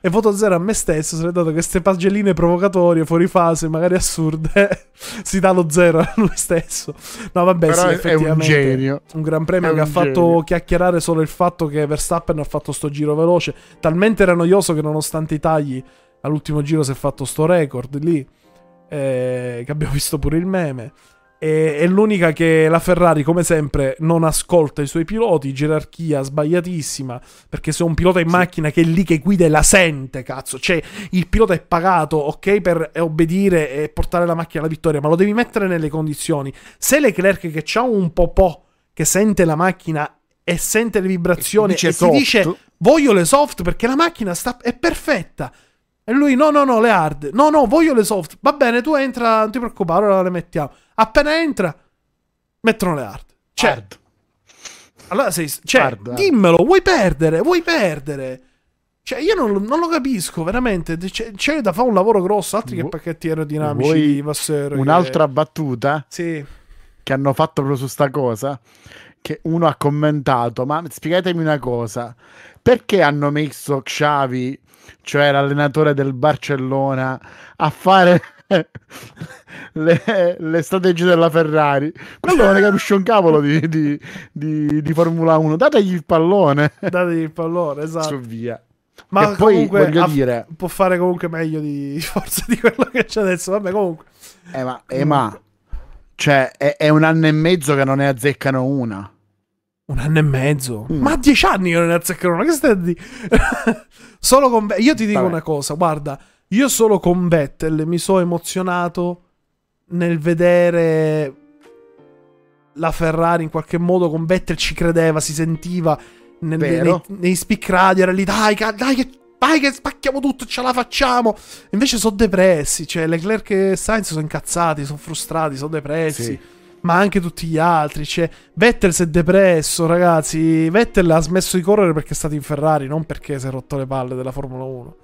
[0.00, 3.94] E voto 0 a me stesso, se ne dato queste pagelline provocatorie, fuori fase, magari
[3.94, 4.88] assurde,
[5.24, 6.94] si dà lo 0 a lui stesso.
[7.32, 8.44] No, vabbè, Però sì, è- è un effettivamente.
[8.46, 9.00] genio.
[9.14, 10.42] Un gran premio È che ha un fatto genio.
[10.44, 13.54] chiacchierare solo il fatto che Verstappen ha fatto sto giro veloce.
[13.80, 15.82] Talmente era noioso che nonostante i tagli
[16.20, 18.26] all'ultimo giro si è fatto sto record lì.
[18.88, 20.92] eh, che abbiamo visto pure il meme.
[21.38, 25.52] E, è l'unica che la Ferrari, come sempre, non ascolta i suoi piloti.
[25.52, 27.20] Gerarchia sbagliatissima.
[27.48, 30.58] Perché se un pilota in macchina che è lì che guida e la sente, cazzo.
[30.58, 35.08] Cioè, il pilota è pagato, ok, per obbedire e portare la macchina alla vittoria, ma
[35.08, 36.52] lo devi mettere nelle condizioni.
[36.78, 41.88] Se Leclerc che c'ha un po' che sente la macchina e sente le vibrazioni Dice
[41.88, 42.12] e soft.
[42.12, 45.52] dice voglio le soft perché la macchina sta, è perfetta.
[46.08, 47.30] E lui no, no, no, le hard.
[47.32, 48.38] No, no, voglio le soft.
[48.40, 50.70] Va bene, tu entra, non ti preoccupare, ora le mettiamo.
[50.94, 51.74] Appena entra,
[52.60, 53.24] mettono le hard.
[53.52, 53.98] Cioè, Hard.
[55.08, 55.48] allora sei...
[55.64, 56.16] Cioè, Hard, hard.
[56.16, 57.40] dimmelo, vuoi perdere?
[57.40, 58.40] Vuoi perdere?
[59.02, 60.96] Cioè, io non, non lo capisco, veramente.
[60.96, 65.26] C'è, c'è da fare un lavoro grosso, altri che pacchetti aerodinamici, vuoi Vasseur, che- Un'altra
[65.28, 66.44] battuta Sì.
[67.02, 68.58] che hanno fatto proprio su sta cosa.
[69.20, 72.14] Che uno ha commentato: Ma spiegatemi una cosa,
[72.60, 74.60] perché hanno messo Xavi,
[75.02, 77.20] cioè l'allenatore del Barcellona,
[77.56, 78.20] a fare
[79.72, 81.92] le, le strategie della Ferrari?
[82.20, 84.00] Quello non ne capisce un cavolo di, di-
[84.32, 85.56] di- di Formula 1.
[85.56, 86.72] Dategli il pallone.
[86.78, 88.08] Dategli il pallone, esatto.
[88.08, 88.60] Su via.
[89.08, 92.88] Ma e poi comunque voglio ha- dire, può fare comunque meglio di forza di quello
[92.90, 93.52] che c'è adesso.
[93.52, 94.06] Vabbè, comunque.
[94.52, 95.40] eh, ma, eh, ma
[96.14, 99.10] cioè, è, è un anno e mezzo che non ne azzeccano una.
[99.86, 100.86] Un anno e mezzo.
[100.90, 101.00] Mm.
[101.00, 102.36] Ma a dieci anni che non ne azzeccherò.
[102.36, 103.00] Ma che stai dire?
[104.18, 105.32] solo con Io ti dico Vabbè.
[105.32, 106.18] una cosa, guarda.
[106.48, 109.22] Io solo con Vettel mi sono emozionato
[109.90, 111.34] nel vedere
[112.74, 115.98] la Ferrari in qualche modo con Vettel ci credeva, si sentiva
[116.40, 120.62] nel, nei, nei, speak radio, era lì dai, dai che vai che spacchiamo tutto, ce
[120.62, 121.36] la facciamo.
[121.70, 126.22] Invece sono depressi, cioè Leclerc e Sainz sono incazzati, sono frustrati, sono depressi.
[126.22, 126.38] Sì.
[126.86, 128.04] Ma anche tutti gli altri.
[128.04, 130.70] Cioè, Vettel si è depresso, ragazzi.
[130.70, 133.76] Vettel ha smesso di correre perché è stato in Ferrari, non perché si è rotto
[133.76, 134.96] le palle della Formula 1.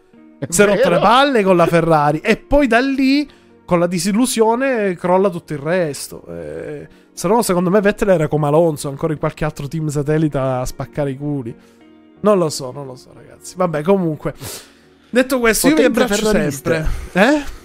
[0.48, 2.20] si è rotto le palle con la Ferrari.
[2.20, 3.28] e poi da lì,
[3.64, 6.24] con la disillusione, crolla tutto il resto.
[6.28, 10.38] Eh, se no, secondo me, Vettel era come Alonso, ancora in qualche altro team satellite
[10.38, 11.54] a spaccare i culi.
[12.20, 13.56] Non lo so, non lo so, ragazzi.
[13.56, 14.34] Vabbè, comunque.
[15.10, 16.88] Detto questo, Potenze io vi abbraccio sempre.
[17.12, 17.60] Eh?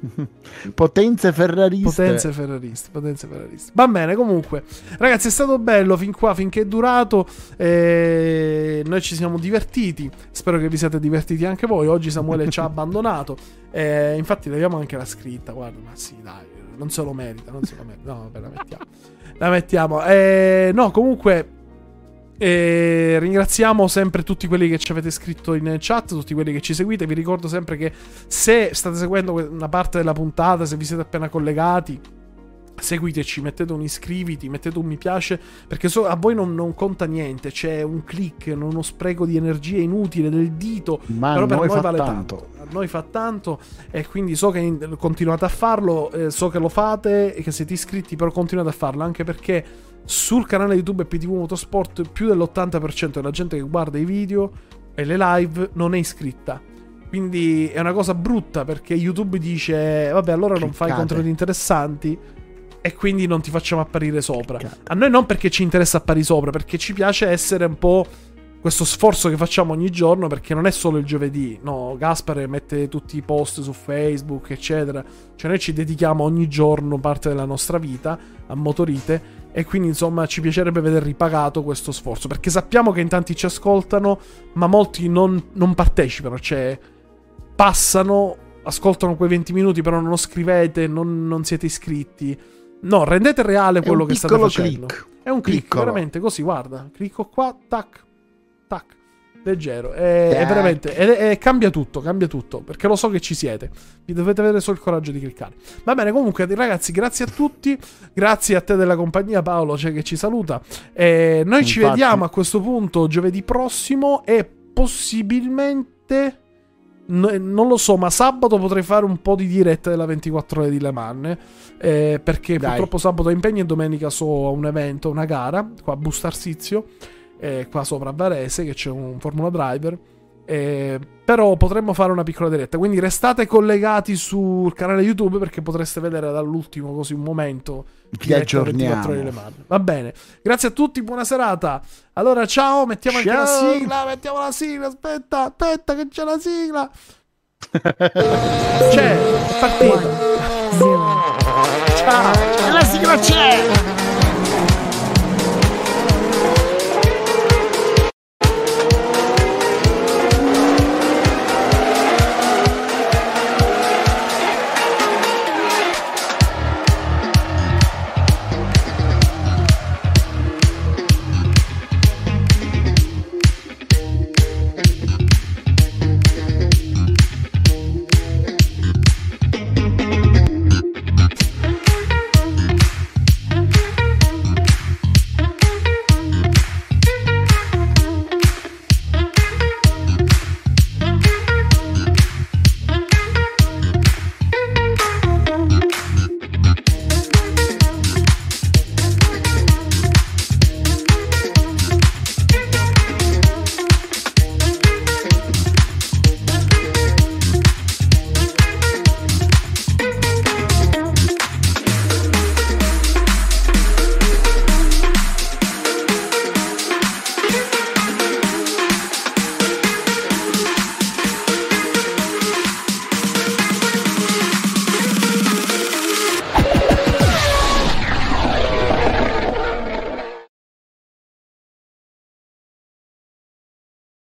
[0.74, 1.84] Potenze ferrariste.
[1.84, 3.72] Potenze ferrariste, potenze ferrariste.
[3.74, 4.62] Va bene, comunque.
[4.98, 7.26] Ragazzi, è stato bello fin qua, finché è durato.
[7.56, 10.10] Eh, noi ci siamo divertiti.
[10.30, 11.86] Spero che vi siate divertiti anche voi.
[11.86, 13.36] Oggi Samuele ci ha abbandonato.
[13.70, 15.52] Eh, infatti, leviamo anche la scritta.
[15.52, 16.46] Guarda, ma sì, dai,
[16.76, 18.12] non se lo merita, non se lo merita.
[18.12, 18.84] No, vabbè, la mettiamo.
[19.38, 20.04] La mettiamo.
[20.04, 21.58] Eh, no, comunque
[22.42, 26.72] e ringraziamo sempre tutti quelli che ci avete scritto in chat, tutti quelli che ci
[26.72, 27.04] seguite.
[27.04, 27.92] Vi ricordo sempre che
[28.28, 32.00] se state seguendo una parte della puntata, se vi siete appena collegati,
[32.78, 37.04] seguiteci, mettete un iscriviti, mettete un mi piace, perché so, a voi non, non, conta
[37.04, 41.66] niente, c'è un click, uno spreco di energia inutile del dito, Ma però per noi,
[41.66, 42.36] noi vale tanto.
[42.36, 42.62] tanto.
[42.62, 43.60] A noi fa tanto
[43.90, 47.50] e quindi so che in, continuate a farlo, eh, so che lo fate e che
[47.50, 53.12] siete iscritti, però continuate a farlo, anche perché sul canale YouTube PTV Motorsport più dell'80%
[53.12, 54.50] della gente che guarda i video
[54.94, 56.60] e le live non è iscritta.
[57.08, 62.18] Quindi è una cosa brutta perché YouTube dice vabbè allora non fai contenuti interessanti
[62.80, 64.58] e quindi non ti facciamo apparire sopra.
[64.58, 64.92] Cliccate.
[64.92, 68.06] A noi non perché ci interessa apparire sopra, perché ci piace essere un po'
[68.60, 72.88] questo sforzo che facciamo ogni giorno perché non è solo il giovedì, no, Gaspare mette
[72.88, 75.02] tutti i post su Facebook, eccetera.
[75.34, 80.26] Cioè noi ci dedichiamo ogni giorno parte della nostra vita a motorite e quindi insomma
[80.26, 82.28] ci piacerebbe vedere ripagato questo sforzo.
[82.28, 84.18] Perché sappiamo che in tanti ci ascoltano
[84.54, 86.38] ma molti non, non partecipano.
[86.38, 86.78] Cioè
[87.54, 92.38] passano ascoltano quei 20 minuti però non scrivete non, non siete iscritti.
[92.82, 94.86] No rendete reale quello che state facendo.
[94.86, 95.06] click.
[95.22, 95.84] è un click Piccolo.
[95.84, 96.88] veramente così guarda.
[96.92, 98.04] Clicco qua tac
[98.66, 98.98] tac
[99.42, 99.92] leggero.
[99.92, 100.94] È, è veramente.
[100.94, 102.60] È, è, cambia tutto, cambia tutto.
[102.60, 103.70] Perché lo so che ci siete.
[104.04, 105.54] Vi dovete avere solo il coraggio di cliccare.
[105.84, 107.78] Va bene, comunque, ragazzi, grazie a tutti.
[108.12, 110.60] Grazie a te della compagnia, Paolo, cioè, che ci saluta.
[110.92, 111.66] E noi Infatti.
[111.66, 114.24] ci vediamo a questo punto giovedì prossimo.
[114.24, 116.38] E possibilmente.
[117.06, 120.80] non lo so, ma sabato potrei fare un po' di diretta della 24 ore di
[120.80, 121.36] Le Mans.
[121.78, 122.68] Eh, perché Dai.
[122.68, 126.84] purtroppo sabato ho impegno e domenica so a un evento, una gara qua a Bustarsizio
[127.40, 129.98] eh, qua sopra a Varese, che c'è un Formula Driver.
[130.44, 132.76] Eh, però potremmo fare una piccola diretta.
[132.76, 137.84] Quindi restate collegati sul canale YouTube perché potreste vedere dall'ultimo così un momento.
[138.10, 139.32] Vi aggiorniamo.
[139.68, 140.12] Va bene.
[140.42, 141.80] Grazie a tutti, buona serata.
[142.14, 143.30] Allora, ciao, mettiamo ciao.
[143.30, 144.04] anche la sigla.
[144.06, 144.86] Mettiamo la sigla.
[144.88, 146.90] Aspetta, aspetta, che c'è la sigla.
[148.90, 149.18] c'è,
[149.60, 150.00] partita.
[151.94, 152.72] Ciao.
[152.72, 153.89] La sigla c'è.